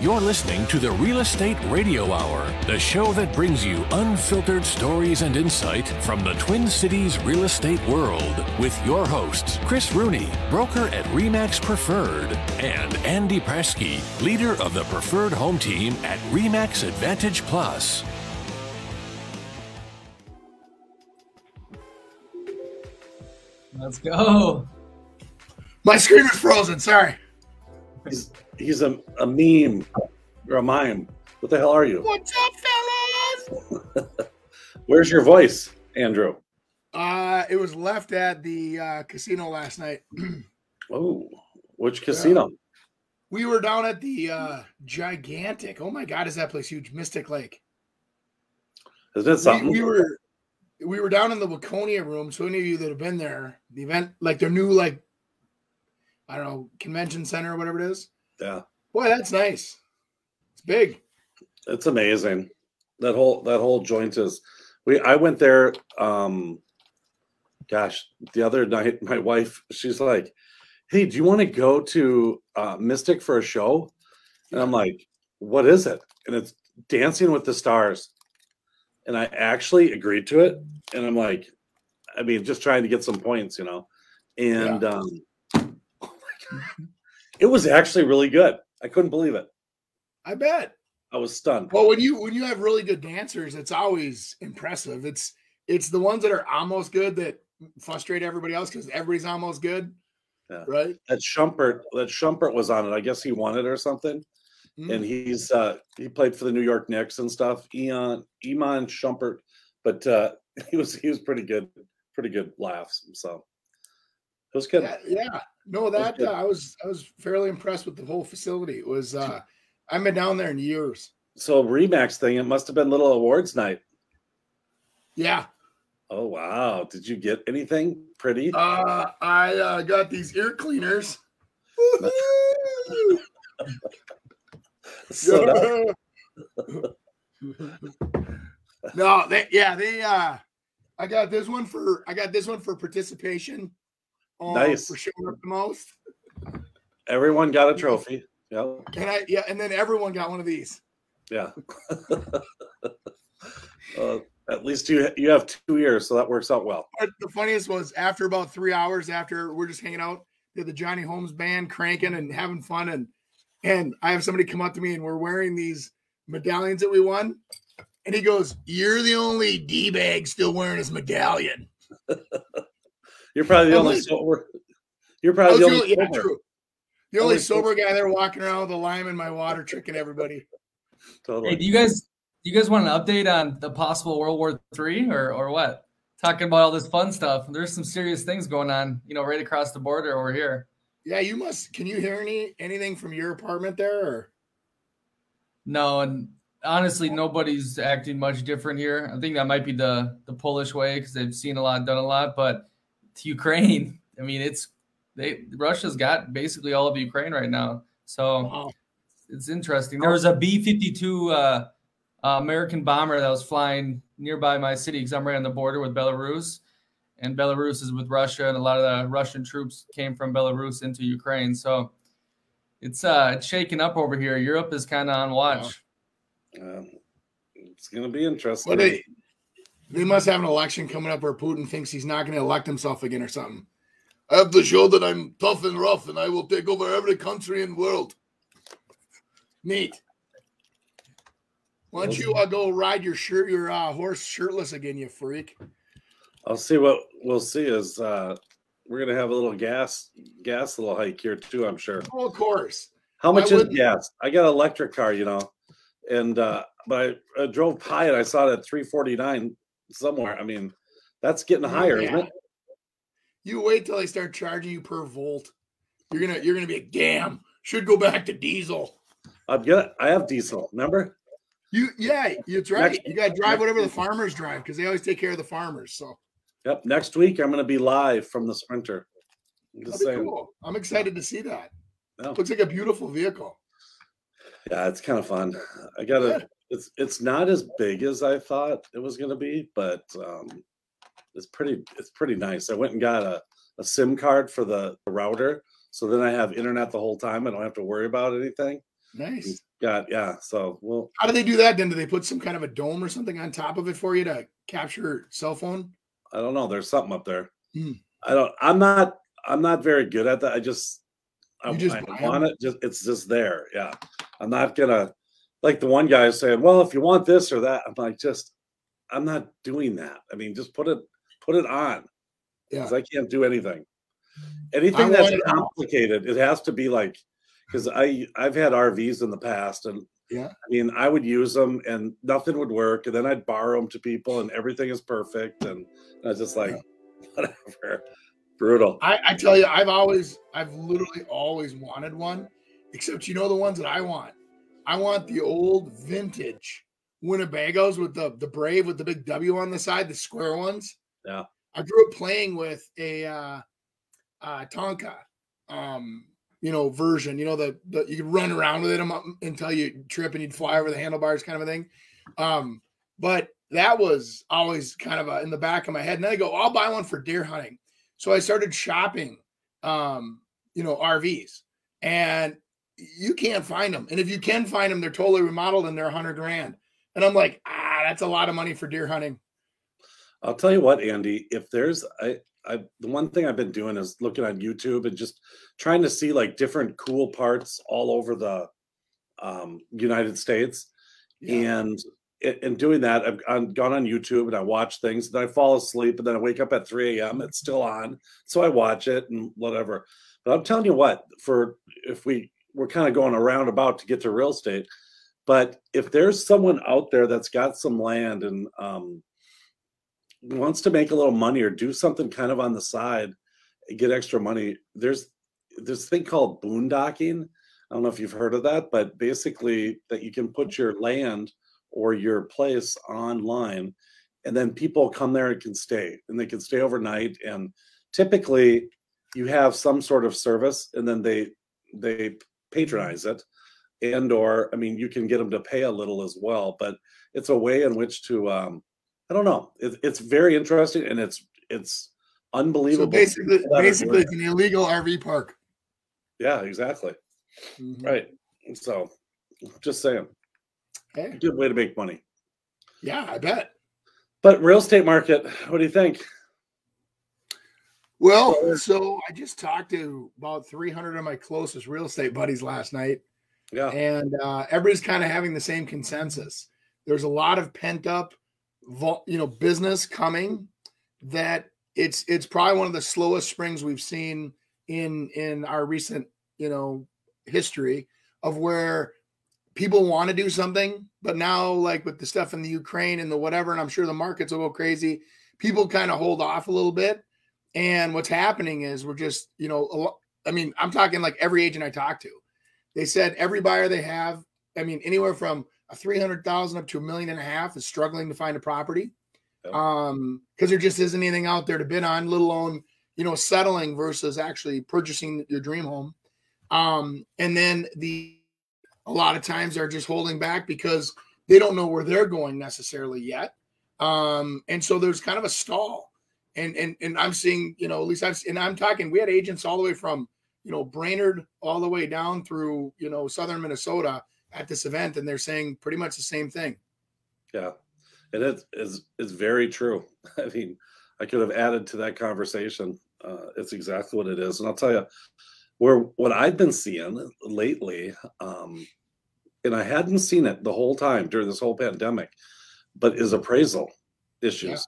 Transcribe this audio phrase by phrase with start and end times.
[0.00, 5.22] You're listening to the Real Estate Radio Hour, the show that brings you unfiltered stories
[5.22, 10.86] and insight from the Twin Cities real estate world with your hosts, Chris Rooney, broker
[10.94, 12.30] at REMAX Preferred,
[12.60, 18.04] and Andy Prasky, leader of the Preferred Home Team at REMAX Advantage Plus.
[23.76, 24.68] Let's go.
[25.82, 26.78] My screen is frozen.
[26.78, 27.16] Sorry.
[28.58, 29.86] He's he's a, a meme
[30.48, 31.08] or a mime.
[31.40, 32.02] What the hell are you?
[32.02, 32.52] What's up,
[33.46, 34.28] fellas?
[34.86, 36.36] Where's your voice, Andrew?
[36.92, 40.00] Uh, it was left at the uh, casino last night.
[40.90, 41.28] Oh,
[41.76, 42.48] which casino?
[43.28, 45.82] we were down at the uh, gigantic.
[45.82, 46.92] Oh my God, is that place huge?
[46.92, 47.60] Mystic Lake.
[49.14, 49.66] Isn't it something?
[49.68, 50.18] We, we were
[50.86, 52.32] we were down in the Waconia room.
[52.32, 55.02] So any of you that have been there, the event like their new like
[56.26, 58.08] I don't know convention center or whatever it is.
[58.40, 59.76] Yeah, Boy, that's nice.
[60.52, 61.00] It's big.
[61.66, 62.48] it's amazing.
[63.00, 64.40] That whole that whole joint is.
[64.84, 65.74] We I went there.
[65.98, 66.60] Um,
[67.70, 70.34] gosh, the other night, my wife she's like,
[70.90, 73.90] "Hey, do you want to go to uh, Mystic for a show?"
[74.52, 75.06] And I'm like,
[75.38, 76.54] "What is it?" And it's
[76.88, 78.10] Dancing with the Stars.
[79.06, 80.58] And I actually agreed to it.
[80.94, 81.48] And I'm like,
[82.16, 83.88] I mean, just trying to get some points, you know.
[84.36, 85.22] And um,
[85.56, 85.60] oh
[86.02, 86.10] my
[86.50, 86.88] god,
[87.38, 88.58] it was actually really good.
[88.82, 89.46] I couldn't believe it.
[90.24, 90.72] I bet.
[91.12, 91.72] I was stunned.
[91.72, 95.04] Well, when you when you have really good dancers, it's always impressive.
[95.04, 95.32] It's
[95.66, 97.38] it's the ones that are almost good that
[97.80, 99.94] frustrate everybody else because everybody's almost good,
[100.50, 100.64] Yeah.
[100.66, 100.96] right?
[101.08, 102.94] That Shumpert, that Shumpert was on it.
[102.94, 104.22] I guess he won it or something.
[104.78, 104.94] Mm.
[104.94, 107.66] And he's uh he played for the New York Knicks and stuff.
[107.74, 109.38] Eon Iman Shumpert,
[109.84, 110.32] but uh
[110.70, 111.68] he was he was pretty good,
[112.14, 113.08] pretty good laughs.
[113.14, 113.44] So
[114.52, 114.82] it was good.
[114.82, 115.40] yeah, yeah.
[115.66, 116.28] No, that good.
[116.28, 118.78] uh, I was I was fairly impressed with the whole facility.
[118.78, 119.40] It was uh
[119.90, 121.12] I haven't been down there in years.
[121.36, 123.80] So Remax thing, it must have been little awards night.
[125.14, 125.46] Yeah.
[126.10, 126.84] Oh wow.
[126.90, 128.50] Did you get anything pretty?
[128.54, 131.18] Uh I uh, got these ear cleaners.
[135.10, 135.92] So
[138.94, 140.36] no, they yeah, they uh
[140.98, 143.70] I got this one for I got this one for participation.
[144.40, 144.86] Um, Nice.
[144.86, 145.92] for showing up the most.
[147.08, 148.24] everyone got a trophy.
[148.50, 148.74] Yeah.
[148.96, 150.80] And I yeah, and then everyone got one of these.
[151.30, 151.50] Yeah.
[153.98, 154.18] uh,
[154.50, 156.88] at least you you have two ears, so that works out well.
[156.98, 160.24] But the funniest was after about three hours after we're just hanging out,
[160.56, 163.08] did the Johnny Holm band cranking and having fun and
[163.64, 165.92] and I have somebody come up to me and we're wearing these
[166.28, 167.38] medallions that we won.
[168.06, 171.68] And he goes, You're the only D bag still wearing his medallion.
[173.34, 174.48] You're probably the I'm only like- sober.
[175.22, 176.38] You're probably oh, the the only only- yeah, true.
[177.12, 179.64] The only Only sober- sober guy there walking around with a lime in my water,
[179.64, 180.46] tricking everybody.
[181.26, 181.50] Totally.
[181.50, 184.60] Hey, do you guys do you guys want an update on the possible World War
[184.74, 185.84] Three or or what?
[186.22, 187.46] Talking about all this fun stuff.
[187.50, 190.66] There's some serious things going on, you know, right across the border over here.
[191.04, 191.72] Yeah, you must.
[191.72, 194.04] Can you hear any anything from your apartment there?
[194.06, 194.32] Or
[195.64, 196.28] No, and
[196.64, 199.10] honestly, nobody's acting much different here.
[199.14, 201.96] I think that might be the the Polish way because they've seen a lot, done
[201.98, 202.34] a lot.
[202.36, 202.64] But
[203.18, 204.68] to Ukraine, I mean, it's
[205.16, 207.82] they Russia's got basically all of Ukraine right now.
[208.04, 208.70] So Wow.
[209.28, 210.00] it's interesting.
[210.00, 211.68] There was a B fifty two uh,
[212.22, 215.94] American bomber that was flying nearby my city because I'm right on the border with
[215.94, 216.60] Belarus,
[217.18, 220.82] and Belarus is with Russia, and a lot of the Russian troops came from Belarus
[220.82, 221.54] into Ukraine.
[221.54, 221.92] So
[222.80, 224.36] it's uh it's shaking up over here.
[224.36, 225.84] Europe is kind of on watch.
[226.60, 226.90] Um,
[227.54, 228.70] it's going to be interesting.
[228.70, 229.04] Well, they
[229.90, 232.66] they must have an election coming up where Putin thinks he's not going to elect
[232.66, 233.66] himself again or something.
[234.30, 237.16] I have to show that I'm tough and rough, and I will take over every
[237.16, 238.14] country in the world.
[239.64, 239.94] Neat.
[241.90, 245.56] Why don't you uh, go ride your shirt, your uh, horse shirtless again, you freak?
[246.46, 248.36] I'll see what we'll see is uh,
[248.86, 250.10] we're going to have a little gas
[250.42, 251.66] gas little hike here too.
[251.66, 252.02] I'm sure.
[252.12, 252.88] Oh, of course.
[253.16, 254.10] How much I is wouldn't- gas?
[254.20, 255.50] I got an electric car, you know,
[256.10, 259.56] and uh, but I, I drove by and I saw it at 349
[259.92, 260.38] somewhere.
[260.38, 260.72] I mean,
[261.22, 262.24] that's getting higher, isn't Yeah.
[262.24, 262.32] it?
[263.44, 265.48] You wait till they start charging you per volt.
[266.12, 269.00] You're gonna you're gonna be a damn, should go back to diesel.
[269.48, 269.92] I'm gonna.
[270.00, 270.68] I have diesel.
[270.72, 271.16] Remember?
[271.70, 272.92] You yeah, it's right.
[272.92, 275.44] Next- You gotta drive whatever the farmers drive because they always take care of the
[275.44, 275.94] farmers.
[275.94, 276.18] So
[276.64, 276.84] Yep.
[276.84, 279.06] Next week I'm going to be live from the Sprinter.
[279.76, 280.24] I'm just saying.
[280.24, 280.50] cool.
[280.64, 281.70] I'm excited to see that.
[282.20, 282.30] Yeah.
[282.30, 283.58] Looks like a beautiful vehicle.
[284.70, 285.54] Yeah, it's kind of fun.
[285.98, 286.38] I got Yeah.
[286.38, 286.48] to.
[286.70, 290.48] It's it's not as big as I thought it was going to be, but um,
[291.34, 291.82] it's pretty.
[291.98, 292.68] It's pretty nice.
[292.70, 293.42] I went and got a,
[293.78, 297.46] a SIM card for the router, so then I have internet the whole time.
[297.46, 298.80] I don't have to worry about anything.
[299.14, 299.60] Nice.
[299.80, 300.36] Got yeah.
[300.40, 301.88] So well, How do they do that then?
[301.88, 304.16] Do they put some kind of a dome or something on top of it for
[304.16, 305.90] you to capture cell phone?
[306.32, 306.66] I don't know.
[306.66, 307.50] There's something up there.
[307.74, 307.92] Hmm.
[308.24, 308.52] I don't.
[308.60, 309.18] I'm not.
[309.46, 310.52] I'm not very good at that.
[310.52, 311.02] I just.
[311.64, 312.60] I, You just I want it.
[312.60, 313.66] Just it's just there.
[313.74, 313.94] Yeah.
[314.40, 315.12] I'm not gonna.
[315.62, 318.52] Like the one guy saying, well, if you want this or that, I'm like, just.
[319.10, 320.18] I'm not doing that.
[320.30, 320.98] I mean, just put it
[321.40, 322.04] put it on.
[322.70, 322.80] Yeah.
[322.80, 323.86] Because I can't do anything.
[324.74, 327.16] Anything that's complicated, it has to be like.
[327.66, 330.48] Because I I've had RVs in the past and Yeah.
[330.48, 333.88] I mean, I would use them and nothing would work, and then I'd borrow them
[333.90, 335.86] to people, and everything is perfect, and
[336.24, 336.76] I was just like,
[337.34, 338.04] whatever,
[338.58, 338.98] brutal.
[339.00, 342.48] I, I tell you, I've always, I've literally always wanted one,
[342.92, 344.32] except you know the ones that I want.
[344.88, 346.86] I want the old vintage
[347.22, 350.96] Winnebagos with the the brave with the big W on the side, the square ones.
[351.26, 351.44] Yeah.
[351.74, 353.60] I grew up playing with a uh,
[354.40, 355.14] uh, Tonka,
[355.68, 356.24] um,
[356.62, 357.38] you know, version.
[357.38, 359.00] You know, the, the you could run around with it
[359.42, 361.86] until you trip and you'd fly over the handlebars, kind of a thing.
[362.38, 362.80] Um,
[363.18, 366.14] but that was always kind of a, in the back of my head.
[366.14, 367.78] And then I go, I'll buy one for deer hunting.
[368.16, 369.38] So I started shopping,
[369.82, 370.40] um,
[370.74, 371.60] you know, RVs,
[372.00, 372.56] and
[372.98, 374.06] you can't find them.
[374.10, 376.76] And if you can find them, they're totally remodeled and they're a hundred grand.
[377.14, 379.38] And I'm like, ah, that's a lot of money for deer hunting.
[380.42, 381.46] I'll tell you what, Andy.
[381.50, 385.16] If there's, I, I, the one thing I've been doing is looking on YouTube and
[385.16, 385.40] just
[385.78, 388.66] trying to see like different cool parts all over the
[389.40, 390.86] um, United States.
[391.40, 391.78] Yeah.
[391.78, 391.98] and
[392.40, 395.76] in doing that i've gone gone on youtube and i watch things then i fall
[395.76, 399.08] asleep and then i wake up at 3 a.m it's still on so i watch
[399.08, 400.06] it and whatever
[400.44, 404.06] but i'm telling you what for if we we're kind of going around about to
[404.06, 404.86] get to real estate.
[405.46, 409.22] But if there's someone out there that's got some land and um,
[410.42, 413.32] wants to make a little money or do something kind of on the side
[413.96, 415.30] get extra money there's
[415.78, 417.44] this thing called boondocking.
[417.44, 421.00] I don't know if you've heard of that, but basically that you can put your
[421.00, 421.52] land
[421.90, 423.94] or your place online
[424.44, 427.38] and then people come there and can stay and they can stay overnight.
[427.46, 427.72] And
[428.12, 428.88] typically
[429.34, 431.48] you have some sort of service and then they
[431.94, 432.36] they
[432.70, 433.42] patronize it
[434.02, 436.96] and or i mean you can get them to pay a little as well but
[437.34, 438.82] it's a way in which to um
[439.30, 442.10] i don't know it, it's very interesting and it's it's
[442.54, 445.54] unbelievable So basically, People that are doing basically, it's an illegal RV park.
[446.38, 447.14] yeah exactly
[447.80, 448.04] Mhm.
[448.04, 448.28] Right.
[448.74, 449.10] So
[449.80, 450.28] just saying,
[451.14, 452.22] Hey, good way to make money.
[453.02, 453.70] yeah, I bet.
[454.42, 456.24] But real estate market, what do you think?
[458.20, 462.92] Well, so I just talked to about 300 of my closest real estate buddies last
[462.92, 463.20] night,
[463.72, 463.90] Yeah.
[463.90, 466.68] and uh, everybody's kind of having the same consensus.
[467.06, 468.34] There's a lot of pent up,
[469.26, 470.68] you know, business coming.
[471.22, 471.66] That
[471.96, 474.52] it's it's probably one of the slowest springs we've seen
[474.86, 476.26] in in our recent
[476.58, 477.06] you know
[477.46, 478.06] history
[478.44, 479.12] of where
[479.74, 483.30] people want to do something, but now like with the stuff in the Ukraine and
[483.30, 485.22] the whatever, and I'm sure the markets will go crazy.
[485.58, 487.22] People kind of hold off a little bit.
[487.78, 491.84] And what's happening is we're just, you know, I mean, I'm talking like every agent
[491.84, 492.30] I talk to,
[492.96, 494.42] they said every buyer they have,
[494.76, 498.28] I mean, anywhere from a 300,000 up to a million and a half is struggling
[498.30, 499.12] to find a property.
[499.64, 499.74] Yep.
[499.74, 502.82] Um, because there just isn't anything out there to bid on, let alone,
[503.14, 506.16] you know, settling versus actually purchasing your dream home.
[506.72, 508.40] Um, and then the
[509.06, 511.14] a lot of times they're just holding back because
[511.46, 513.54] they don't know where they're going necessarily yet.
[514.00, 516.07] Um, and so there's kind of a stall.
[516.56, 519.28] And and and I'm seeing, you know, at least I've and I'm talking, we had
[519.28, 520.28] agents all the way from,
[520.64, 525.16] you know, Brainerd all the way down through, you know, southern Minnesota at this event,
[525.16, 526.76] and they're saying pretty much the same thing.
[527.54, 527.72] Yeah.
[528.32, 530.04] And it is is very true.
[530.38, 530.76] I mean,
[531.20, 532.98] I could have added to that conversation.
[533.24, 534.60] Uh, it's exactly what it is.
[534.60, 535.06] And I'll tell you
[535.78, 538.86] where what I've been seeing lately, um,
[539.64, 542.30] and I hadn't seen it the whole time during this whole pandemic,
[542.96, 543.90] but is appraisal
[544.42, 544.86] issues.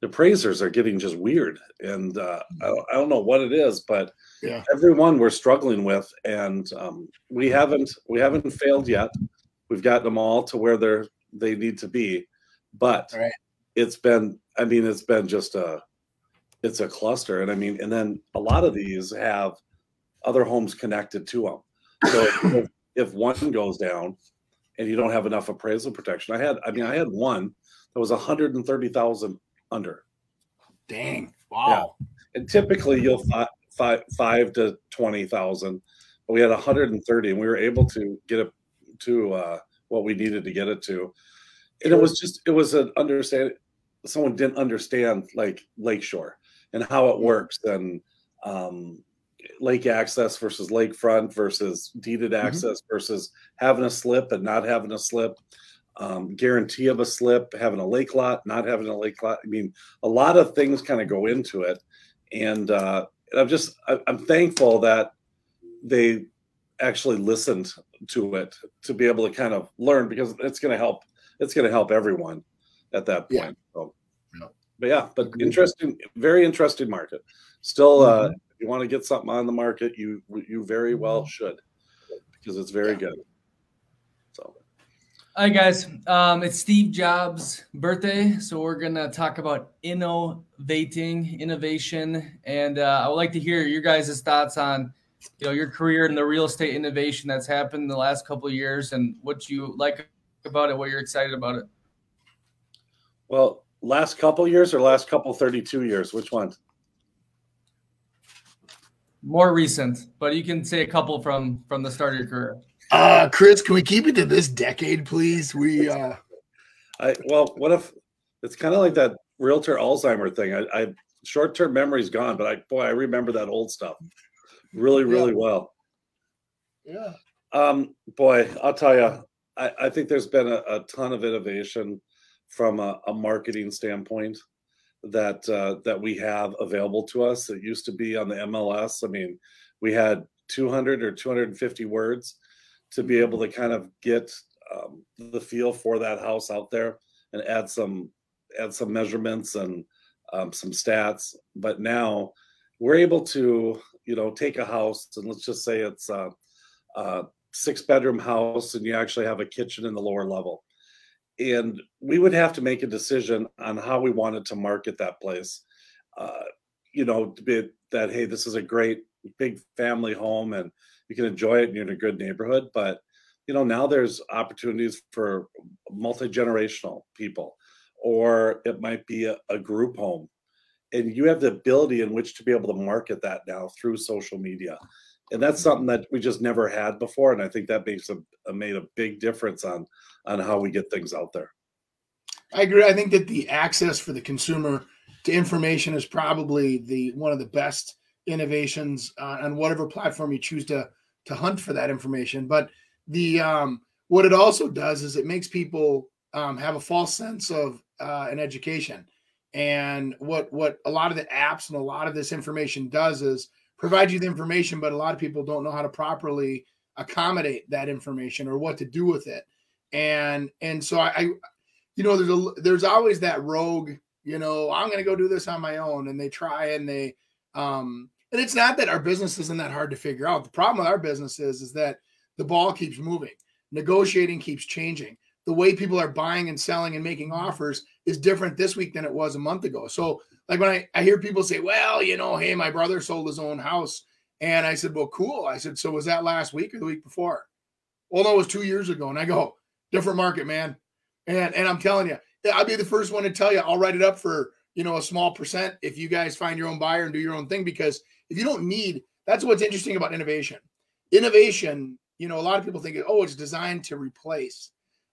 [0.00, 3.52] The appraisers are getting just weird, and uh, I, don't, I don't know what it
[3.52, 4.12] is, but
[4.42, 4.62] Yeah.
[4.72, 9.10] everyone we're struggling with, and um, we haven't we haven't failed yet.
[9.68, 12.26] We've gotten them all to where they're they need to be,
[12.74, 13.32] but Right.
[13.74, 15.82] it's been I mean it's been just a
[16.62, 19.54] it's a cluster, and I mean, and then a lot of these have
[20.24, 22.10] other homes connected to them.
[22.12, 24.16] So if, if one goes down
[24.78, 27.52] and you don't have enough appraisal protection, I had I mean I had one
[27.94, 29.40] that was 130,000
[29.70, 30.04] under.
[30.88, 31.32] Dang.
[31.50, 31.96] Wow.
[32.34, 35.80] And typically you'll five five five to twenty thousand,
[36.26, 38.52] but we had 130, and we were able to get it
[39.00, 39.58] to uh,
[39.88, 41.12] what we needed to get it to.
[41.84, 43.52] And it was just it was an understand.
[44.06, 46.38] Someone didn't understand like Lakeshore
[46.72, 48.00] and how it works, and
[48.44, 49.02] um,
[49.60, 52.46] lake access versus lakefront versus deeded Mm-hmm.
[52.46, 55.38] access versus having a slip and not having a slip
[55.98, 59.46] um, guarantee of a slip having a lake lot not having a lake lot i
[59.46, 61.82] mean a lot of things kind of go into it
[62.32, 63.04] and uh,
[63.36, 65.12] i'm just I, i'm thankful that
[65.82, 66.26] they
[66.80, 67.72] actually listened
[68.08, 71.02] to it to be able to kind of learn because it's going to help
[71.40, 72.44] it's going to help everyone
[72.92, 73.50] at that point Yeah.
[73.74, 73.94] so,
[74.40, 74.48] Yeah.
[74.78, 77.22] but yeah but interesting very interesting market
[77.60, 78.34] still uh Mhm.
[78.34, 81.60] if you want to get something on the market you you very well should
[82.32, 83.04] because it's very Mm-hmm.
[83.04, 83.10] Yeah.
[83.10, 83.18] good
[85.38, 85.86] Right, guys.
[86.08, 93.08] Um, it's Steve Jobs' birthday, so we're gonna talk about innovating, innovation, and uh, I
[93.08, 94.92] would like to hear your guys' thoughts on,
[95.38, 98.48] you know, your career in the real estate innovation that's happened in the last couple
[98.48, 100.08] of years, and what you like
[100.44, 101.66] about it, what you're excited about it.
[103.28, 106.52] well last couple years or last couple 32 years which one
[109.22, 112.60] More recent, but you can say a couple from from the start of your career.
[112.90, 115.54] Uh, Chris, can we keep it to this decade, please?
[115.54, 116.14] We uh,
[117.00, 117.92] I well, what if
[118.42, 120.54] it's kind of like that realtor Alzheimer thing?
[120.54, 123.96] I, I short-term memory's gone, but I boy, I remember that old stuff
[124.74, 125.72] really, really well.
[126.84, 127.12] yeah,
[127.52, 129.24] Um, boy, I'll tell you,
[129.56, 132.00] I, I think there's been a, a ton of innovation
[132.48, 134.38] from a, a marketing standpoint
[135.04, 137.50] that uh, that we have available to us.
[137.50, 139.04] It used to be on the MLS.
[139.04, 139.38] I mean,
[139.80, 142.36] we had 200 or 250 words
[142.92, 144.32] to be able to kind of get
[144.74, 146.98] um, the feel for that house out there
[147.32, 148.10] and add some
[148.58, 149.84] add some measurements and
[150.32, 151.34] um, some stats.
[151.54, 152.32] But now
[152.78, 156.30] we're able to, you know, take a house and let's just say it's a,
[156.96, 160.64] a six bedroom house and you actually have a kitchen in the lower level.
[161.38, 165.20] And we would have to make a decision on how we wanted to market that
[165.20, 165.62] place.
[166.16, 166.44] Uh,
[166.92, 169.04] you know, to be that hey, this is a great
[169.38, 170.70] big family home and
[171.08, 172.68] you can enjoy it and you're in a good neighborhood.
[172.74, 173.00] But
[173.46, 175.48] you know, now there's opportunities for
[175.90, 177.56] multi-generational people,
[178.02, 180.28] or it might be a, a group home.
[180.92, 183.96] And you have the ability in which to be able to market that now through
[183.96, 184.78] social media.
[185.32, 187.32] And that's something that we just never had before.
[187.32, 189.86] And I think that makes a, a made a big difference on
[190.26, 191.50] on how we get things out there.
[192.52, 192.84] I agree.
[192.84, 194.84] I think that the access for the consumer
[195.24, 197.96] to information is probably the one of the best
[198.28, 200.88] innovations uh, on whatever platform you choose to
[201.26, 202.46] to hunt for that information.
[202.46, 202.70] But
[203.08, 207.50] the um, what it also does is it makes people um, have a false sense
[207.50, 209.06] of uh, an education.
[209.54, 213.22] And what what a lot of the apps and a lot of this information does
[213.22, 216.66] is provide you the information, but a lot of people don't know how to properly
[216.96, 219.46] accommodate that information or what to do with it.
[219.92, 221.22] And and so I, I
[221.96, 223.92] you know, there's a there's always that rogue,
[224.22, 227.16] you know, I'm gonna go do this on my own, and they try and they
[227.54, 230.44] um and it's not that our business isn't that hard to figure out.
[230.44, 231.98] The problem with our business is is that
[232.36, 233.34] the ball keeps moving,
[233.72, 235.16] negotiating keeps changing.
[235.46, 237.46] The way people are buying and selling and making mm-hmm.
[237.46, 239.88] offers is different this week than it was a month ago.
[239.88, 243.26] So, like when I, I hear people say, Well, you know, hey, my brother sold
[243.26, 244.04] his own house.
[244.40, 245.46] And I said, Well, cool.
[245.46, 247.44] I said, So was that last week or the week before?
[248.10, 249.08] Well, no, it was two years ago.
[249.10, 249.56] And I go,
[249.92, 250.76] different market, man.
[251.26, 252.18] And and I'm telling you,
[252.52, 254.96] I'll be the first one to tell you, I'll write it up for you know
[254.96, 257.64] a small percent if you guys find your own buyer and do your own thing.
[257.64, 260.58] Because if you don't need, that's what's interesting about innovation.
[261.10, 264.70] Innovation, you know, a lot of people think, oh, it's designed to replace.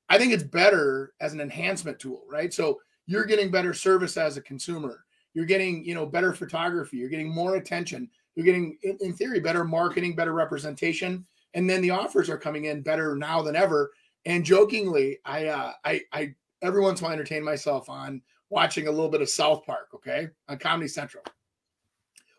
[0.08, 2.54] I think it's better as an enhancement tool, right?
[2.54, 5.04] So you're getting better service as a consumer.
[5.34, 6.98] You're getting, you know, better photography.
[6.98, 8.08] You're getting more attention.
[8.36, 12.66] You're getting, in, in theory, better marketing, better representation, and then the offers are coming
[12.66, 13.92] in better now than ever.
[14.26, 18.22] And jokingly, I, uh, I, I, every once in a while entertain myself on
[18.56, 21.24] watching a little bit of South Park, okay, on Comedy Central.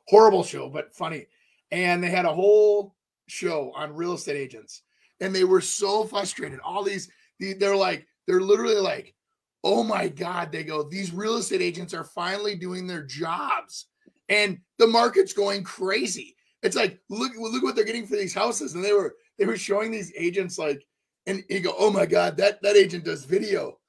[0.09, 1.27] Horrible show, but funny.
[1.71, 2.95] And they had a whole
[3.29, 4.83] show on real estate agents,
[5.21, 6.59] and they were so frustrated.
[6.61, 9.15] All these, they're like, they're literally like,
[9.63, 13.87] oh my god, they go, these real estate agents are finally doing their jobs,
[14.31, 16.35] and the market's going crazy.
[16.63, 19.59] It's like, look, look what they're getting for these houses, and they were they were
[19.59, 20.83] showing these agents like,
[21.27, 23.79] and you go, oh my god, that that agent does video.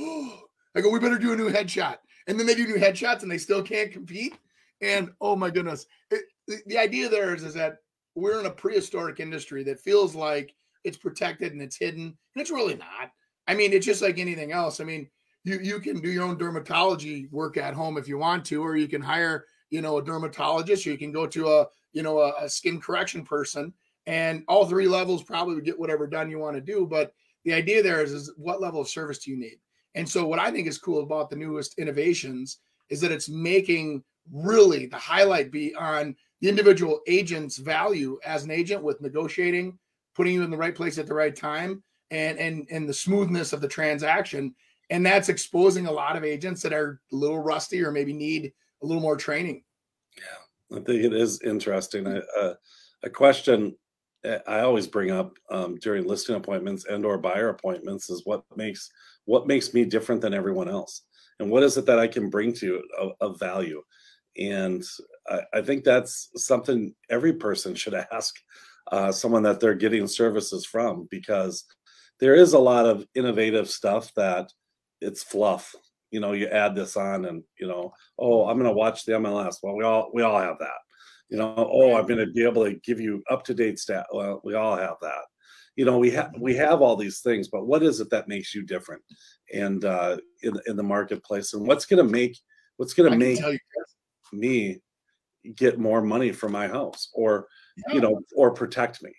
[0.00, 1.96] Oh, I go, we better do a new headshot,
[2.26, 4.38] and then they do new headshots, and they still can't compete.
[4.80, 7.78] And oh my goodness, it, the, the idea there is, is that
[8.14, 12.50] we're in a prehistoric industry that feels like it's protected and it's hidden, and it's
[12.50, 13.10] really not.
[13.46, 14.80] I mean, it's just like anything else.
[14.80, 15.08] I mean,
[15.44, 18.76] you you can do your own dermatology work at home if you want to, or
[18.76, 22.20] you can hire, you know, a dermatologist, or you can go to a, you know,
[22.20, 23.72] a, a skin correction person,
[24.06, 26.86] and all three levels probably would get whatever done you want to do.
[26.86, 27.12] But
[27.44, 29.58] the idea there is, is what level of service do you need?
[29.98, 34.04] And so, what I think is cool about the newest innovations is that it's making
[34.32, 39.76] really the highlight be on the individual agent's value as an agent with negotiating,
[40.14, 43.52] putting you in the right place at the right time, and and and the smoothness
[43.52, 44.54] of the transaction.
[44.88, 48.52] And that's exposing a lot of agents that are a little rusty or maybe need
[48.84, 49.64] a little more training.
[50.16, 52.06] Yeah, I think it is interesting.
[52.06, 52.54] Uh,
[53.02, 53.74] a question
[54.24, 58.90] I always bring up um, during listing appointments and or buyer appointments is what makes
[59.28, 61.02] what makes me different than everyone else,
[61.38, 63.82] and what is it that I can bring to of, of value.
[64.38, 64.82] And
[65.28, 68.34] I, I, think that's something every person should ask
[68.90, 71.64] uh, someone that they're getting services from because
[72.20, 74.50] there is a lot of innovative stuff that
[75.02, 75.74] it's fluff.
[76.10, 79.12] You know, you add this on, and you know, oh, I'm going to watch the
[79.12, 79.56] MLS.
[79.62, 80.78] Well, we all we all have that
[81.28, 84.06] you know oh i'm going to be able to give you up to date stat
[84.14, 85.24] well we all have that
[85.78, 88.52] you know we have we have all these things but what is it that makes
[88.52, 89.00] you different
[89.54, 92.36] and uh in, in the marketplace and what's going to make
[92.76, 93.40] what's to make
[94.32, 94.80] me
[95.54, 97.94] get more money for my house or yeah.
[97.94, 99.12] you know or protect me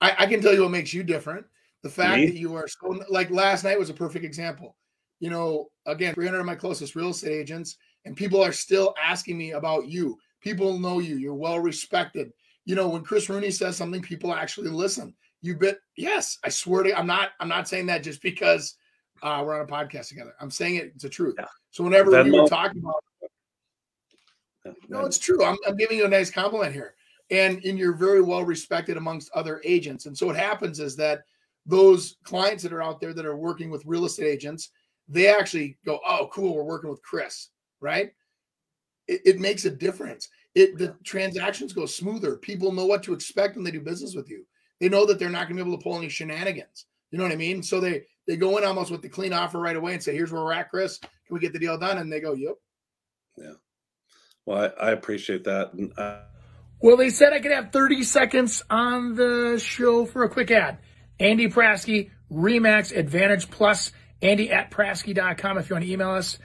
[0.00, 1.46] I, I, can tell you what makes you different
[1.82, 2.26] the fact me?
[2.26, 4.76] that you are so like last night was a perfect example
[5.20, 9.38] you know again 300 of my closest real estate agents and people are still asking
[9.38, 11.16] me about you People know you.
[11.16, 12.32] You're well respected.
[12.70, 15.12] You know, when Chris Rooney says something, people actually listen.
[15.42, 15.78] You bet.
[15.96, 16.96] Yes, I swear to.
[16.96, 17.30] I'm not.
[17.40, 18.76] I'm not saying that just because
[19.24, 20.34] uh, we're on a podcast together.
[20.40, 21.34] I'm saying it, it's the truth.
[21.36, 21.46] Yeah.
[21.72, 23.02] So whenever we were talking about,
[24.88, 25.44] no, it's true.
[25.44, 26.94] I'm, I'm giving you a nice compliment here,
[27.32, 30.06] and and you're very well respected amongst other agents.
[30.06, 31.22] And so what happens is that
[31.66, 34.70] those clients that are out there that are working with real estate agents,
[35.08, 37.48] they actually go, "Oh, cool, we're working with Chris."
[37.80, 38.12] Right?
[39.10, 40.28] it, it makes a difference.
[40.54, 42.36] It the transactions go smoother.
[42.36, 44.44] People know what to expect when they do business with you.
[44.80, 46.86] They know that they're not going to be able to pull any shenanigans.
[47.10, 47.62] You know what I mean?
[47.62, 50.32] So they they go in almost with the clean offer right away and say, "Here's
[50.32, 50.98] where we're at, Chris.
[50.98, 52.54] Can we get the deal done?" And they go, "Yep."
[53.36, 53.52] Yeah.
[54.46, 55.72] Well, I, I appreciate that.
[55.74, 56.22] And, uh...
[56.80, 60.78] Well, they said I could have 30 seconds on the show for a quick ad.
[61.18, 66.38] Andy Prasky, Remax Advantage Plus, Andy at Prasky.com if you want to email us.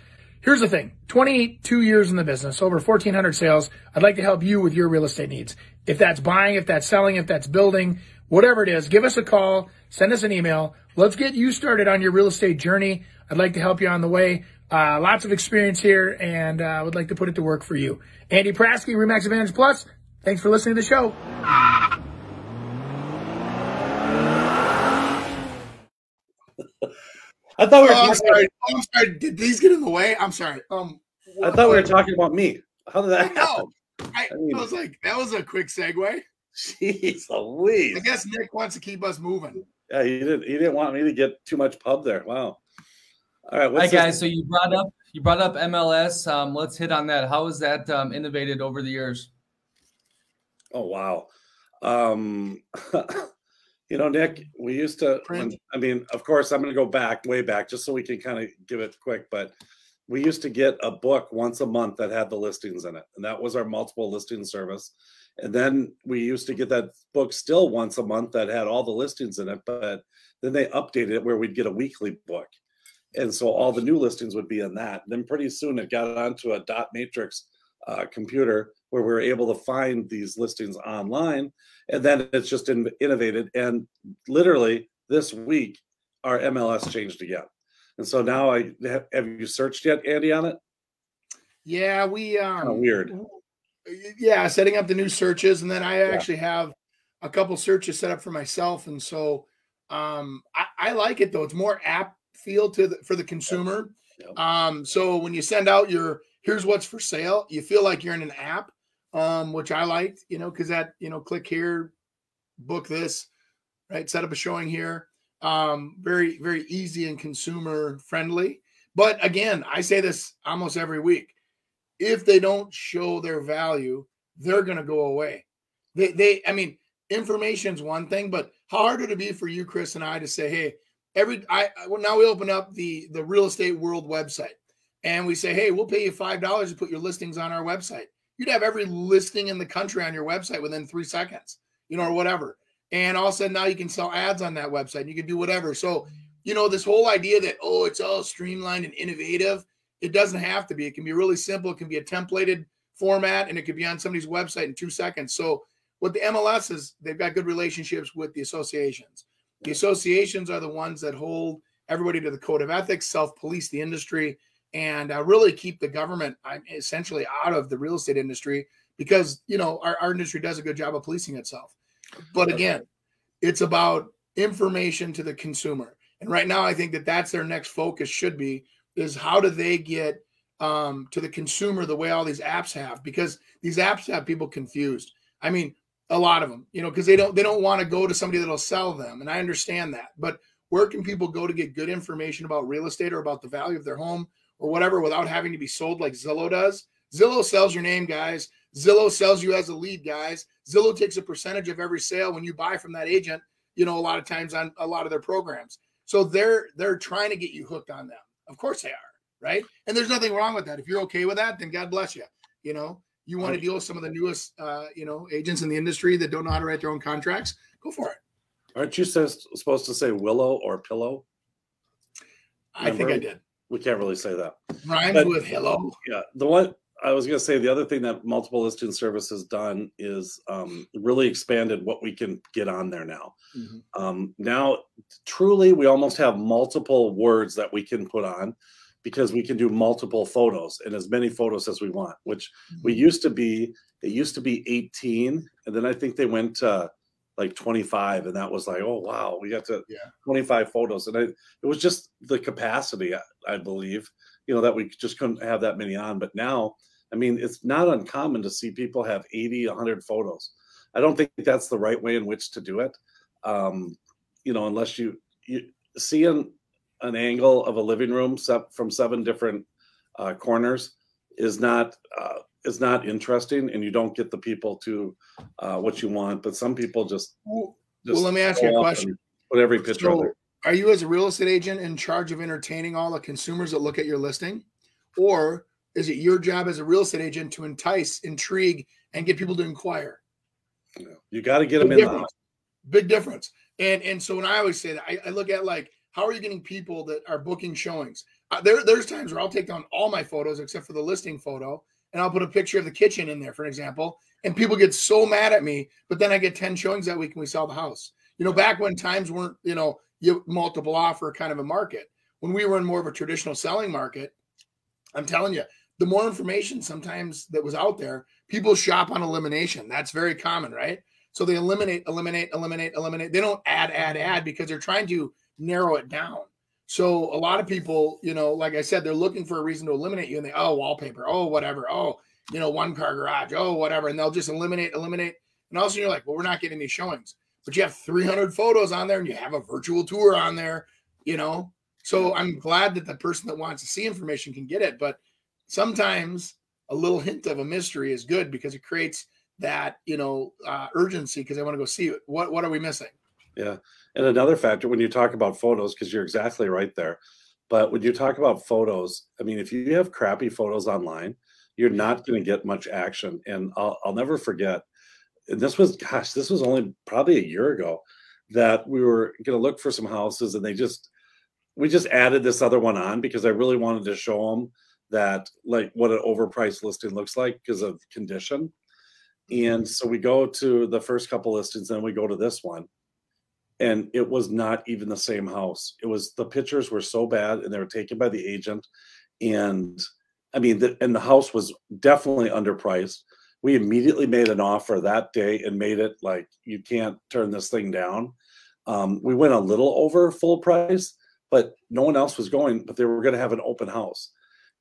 [0.45, 3.71] Here's the thing 22 years in the business, over 1,400 sales.
[3.95, 5.55] I'd like to help you with your real estate needs.
[5.87, 9.23] If that's buying, if that's selling, if that's building, whatever it is, give us a
[9.23, 10.75] call, send us an email.
[10.95, 13.05] Let's get you started on your real estate journey.
[13.27, 14.45] I'd like to help you on the way.
[14.71, 17.63] Uh, lots of experience here, and I uh, would like to put it to work
[17.63, 18.01] for you.
[18.29, 19.87] Andy Prasky, Remax Advantage Plus.
[20.23, 21.15] Thanks for listening to the show.
[27.57, 27.95] I thought we were.
[27.95, 28.47] Oh, I'm sorry.
[28.67, 29.19] Oh, I'm sorry.
[29.19, 30.15] Did these get in the way?
[30.17, 30.61] I'm sorry.
[30.71, 30.99] Um,
[31.43, 32.59] I thought we were talking about me.
[32.87, 33.65] How did that happen?
[34.13, 36.21] I, I, mean, I was like, that was a quick segue.
[36.55, 37.97] Jeez Louise.
[37.97, 39.65] I guess Nick wants to keep us moving.
[39.91, 40.43] Yeah, he didn't.
[40.43, 42.23] He didn't want me to get too much pub there.
[42.25, 42.57] Wow.
[43.51, 43.71] All right.
[43.71, 44.19] Hi guys.
[44.19, 46.31] So you brought up you brought up MLS.
[46.31, 47.29] Um, let's hit on that.
[47.29, 49.31] How has that um, innovated over the years?
[50.73, 51.27] Oh wow.
[51.81, 52.63] Um,
[53.89, 56.87] You know, Nick, we used to, when, I mean, of course, I'm going to go
[56.87, 59.51] back, way back, just so we can kind of give it quick, but
[60.07, 63.03] we used to get a book once a month that had the listings in it.
[63.15, 64.91] And that was our multiple listing service.
[65.37, 68.83] And then we used to get that book still once a month that had all
[68.83, 70.03] the listings in it, but
[70.41, 72.47] then they updated it where we'd get a weekly book.
[73.15, 75.03] And so all the new listings would be in that.
[75.03, 77.47] And then pretty soon it got onto a dot matrix
[77.87, 81.51] uh, computer where we are able to find these listings online.
[81.89, 83.49] And then it's just in, innovated.
[83.53, 83.85] And
[84.29, 85.77] literally this week,
[86.23, 87.43] our MLS changed again.
[87.97, 90.55] And so now I have, have you searched yet, Andy, on it?
[91.65, 93.19] Yeah, we um kind of weird.
[94.17, 96.71] Yeah, setting up the new searches, and then I actually have
[97.21, 99.45] a couple searches set up for myself, and so
[99.89, 101.43] um I, I like it though.
[101.43, 103.89] It's more app feel to the, for the consumer.
[104.19, 104.39] Yep.
[104.39, 107.45] Um, so when you send out your here's what's for sale.
[107.49, 108.71] You feel like you're in an app,
[109.15, 111.93] um, which I liked, you know, because that, you know, click here,
[112.59, 113.27] book this,
[113.89, 114.09] right?
[114.09, 115.07] Set up a showing here.
[115.41, 118.59] Um, very, very easy and consumer friendly.
[118.93, 121.29] But again, I say this almost every week.
[121.97, 124.05] If they don't show their value,
[124.37, 125.45] they're going to go away.
[125.95, 126.77] They, they, I mean,
[127.09, 130.27] information's one thing, but how hard would it be for you, Chris, and I to
[130.27, 130.75] say, hey,
[131.15, 134.57] every I well, now we open up the the real estate world website
[135.03, 138.07] and we say, hey, we'll pay you $5 to put your listings on our website.
[138.37, 142.03] You'd have every listing in the country on your website within three seconds, you know,
[142.03, 142.57] or whatever.
[142.91, 145.15] And all of a sudden now you can sell ads on that website and you
[145.15, 145.73] can do whatever.
[145.73, 146.07] So,
[146.43, 149.65] you know, this whole idea that, oh, it's all streamlined and innovative,
[150.01, 150.85] it doesn't have to be.
[150.85, 151.71] It can be really simple.
[151.71, 154.89] It can be a templated format and it could be on somebody's website in two
[154.89, 155.33] seconds.
[155.33, 155.63] So,
[155.99, 159.25] what the MLS is, they've got good relationships with the associations.
[159.61, 163.69] The associations are the ones that hold everybody to the code of ethics, self police
[163.69, 164.37] the industry
[164.75, 166.35] and uh, really keep the government
[166.71, 170.61] essentially out of the real estate industry because you know our, our industry does a
[170.61, 171.73] good job of policing itself.
[172.33, 172.85] But again,
[173.41, 175.95] it's about information to the consumer.
[176.21, 179.49] And right now, I think that that's their next focus should be is how do
[179.49, 180.23] they get
[180.59, 184.47] um, to the consumer the way all these apps have because these apps have people
[184.47, 185.13] confused.
[185.41, 185.75] I mean,
[186.09, 188.13] a lot of them, you know, because they don't they don't want to go to
[188.13, 190.11] somebody that'll sell them, and I understand that.
[190.17, 193.47] But where can people go to get good information about real estate or about the
[193.47, 194.27] value of their home
[194.59, 196.85] or whatever without having to be sold like Zillow does?
[197.13, 198.49] Zillow sells your name, guys.
[198.75, 200.45] Zillow sells you as a lead, guys.
[200.69, 203.41] Zillow takes a percentage of every sale when you buy from that agent.
[203.75, 205.79] You know, a lot of times on a lot of their programs.
[206.05, 208.17] So they're they're trying to get you hooked on them.
[208.47, 209.63] Of course they are, right?
[209.87, 210.79] And there's nothing wrong with that.
[210.79, 212.23] If you're okay with that, then God bless you.
[212.63, 215.61] You know, you want to deal with some of the newest, uh, you know, agents
[215.61, 217.55] in the industry that don't know how to write their own contracts.
[217.81, 218.17] Go for it.
[218.75, 221.25] Aren't you supposed to say willow or pillow?
[222.73, 223.39] I think I did.
[223.69, 224.55] We can't really say that.
[224.85, 225.91] Rhymes but, with hello.
[226.07, 226.73] Yeah, the one
[227.03, 230.39] I was going to say the other thing that multiple listing service has done is
[230.47, 233.33] um, really expanded what we can get on there now.
[233.57, 234.01] Mm-hmm.
[234.01, 234.79] Um, now,
[235.25, 238.55] truly, we almost have multiple words that we can put on
[239.03, 242.15] because we can do multiple photos and as many photos as we want.
[242.23, 242.81] Which mm-hmm.
[242.83, 243.73] we used to be.
[244.01, 246.91] It used to be 18, and then I think they went to
[247.39, 249.97] like 25, and that was like, oh wow, we got to yeah.
[250.25, 253.13] 25 photos, and I, it was just the capacity,
[253.47, 254.09] I, believe
[254.47, 256.19] you know, that we just couldn't have that many on.
[256.19, 256.75] But now,
[257.13, 260.51] I mean, it's not uncommon to see people have 80, 100 photos.
[260.95, 262.95] I don't think that's the right way in which to do it.
[263.43, 263.97] Um,
[264.43, 266.51] you know, unless you, you see an,
[267.01, 269.65] an angle of a living room set from seven different
[270.17, 270.95] uh, corners
[271.37, 275.15] is not uh, is not interesting, and you don't get the people to
[275.59, 276.41] uh, what you want.
[276.41, 277.35] But some people just,
[278.05, 279.17] just well let me ask you a question.
[279.51, 280.05] Put every picture.
[280.05, 280.31] So,
[280.65, 283.81] are you as a real estate agent in charge of entertaining all the consumers that
[283.81, 284.63] look at your listing?
[285.15, 289.37] Or is it your job as a real estate agent to entice intrigue and get
[289.37, 290.19] people to inquire?
[291.29, 292.33] You got to get them big in difference.
[292.89, 293.51] big difference.
[293.79, 296.31] And and so when i always say that I, I, look at like how are
[296.31, 298.23] you getting people that are booking showings?
[298.51, 301.37] Uh, there, there's times where i'll take down all my photos except for the listing
[301.37, 304.55] photo and i'll put a picture of the kitchen in there for an example and
[304.55, 307.41] people get so mad at me but then i get 10 showings that week and
[307.41, 308.13] we sell the house.
[308.37, 312.09] You know back when times weren't you know you multiple offer kind of a market.
[312.39, 314.33] When we in more of a traditional selling market,
[315.13, 315.63] I'm telling you,
[315.99, 319.87] the more information sometimes that was out there, people shop on elimination.
[319.87, 320.99] That's very common, right?
[321.31, 323.31] So they eliminate, eliminate, eliminate, eliminate.
[323.31, 326.39] They don't add, add, add because they're trying to narrow it down.
[326.87, 329.87] So a lot of people, you know, like I said, they're looking for a reason
[329.87, 332.19] to eliminate you and they, oh, wallpaper, oh, whatever, oh,
[332.51, 334.07] you know, one car garage, oh, whatever.
[334.07, 335.35] And they'll just eliminate, eliminate.
[335.71, 338.91] And also you're like, well, we're not getting these showings but you have 300 photos
[338.91, 340.85] on there and you have a virtual tour on there,
[341.25, 341.71] you know.
[342.03, 345.17] So I'm glad that the person that wants to see information can get it, but
[345.67, 346.55] sometimes
[346.89, 349.25] a little hint of a mystery is good because it creates
[349.57, 352.19] that you know uh, urgency because I want to go see it.
[352.27, 353.07] What what are we missing?
[353.55, 353.77] Yeah,
[354.15, 357.19] and another factor when you talk about photos, because you're exactly right there.
[357.69, 361.35] But when you talk about photos, I mean, if you have crappy photos online,
[361.77, 363.41] you're not going to get much action.
[363.47, 364.83] And I'll, I'll never forget
[365.47, 368.01] this was gosh, this was only probably a year ago
[368.51, 371.09] that we were going to look for some houses, and they just
[371.75, 374.71] we just added this other one on because I really wanted to show them
[375.11, 378.71] that like what an overpriced listing looks like because of condition.
[379.51, 379.75] Mm-hmm.
[379.75, 382.85] And so we go to the first couple listings, then we go to this one,
[383.79, 385.95] and it was not even the same house.
[386.01, 388.87] It was the pictures were so bad, and they were taken by the agent,
[389.41, 389.99] and
[390.53, 393.23] I mean, the, and the house was definitely underpriced
[393.61, 397.69] we immediately made an offer that day and made it like you can't turn this
[397.69, 398.33] thing down.
[398.87, 401.15] Um, we went a little over full price,
[401.49, 402.85] but no one else was going.
[402.85, 404.31] But they were going to have an open house,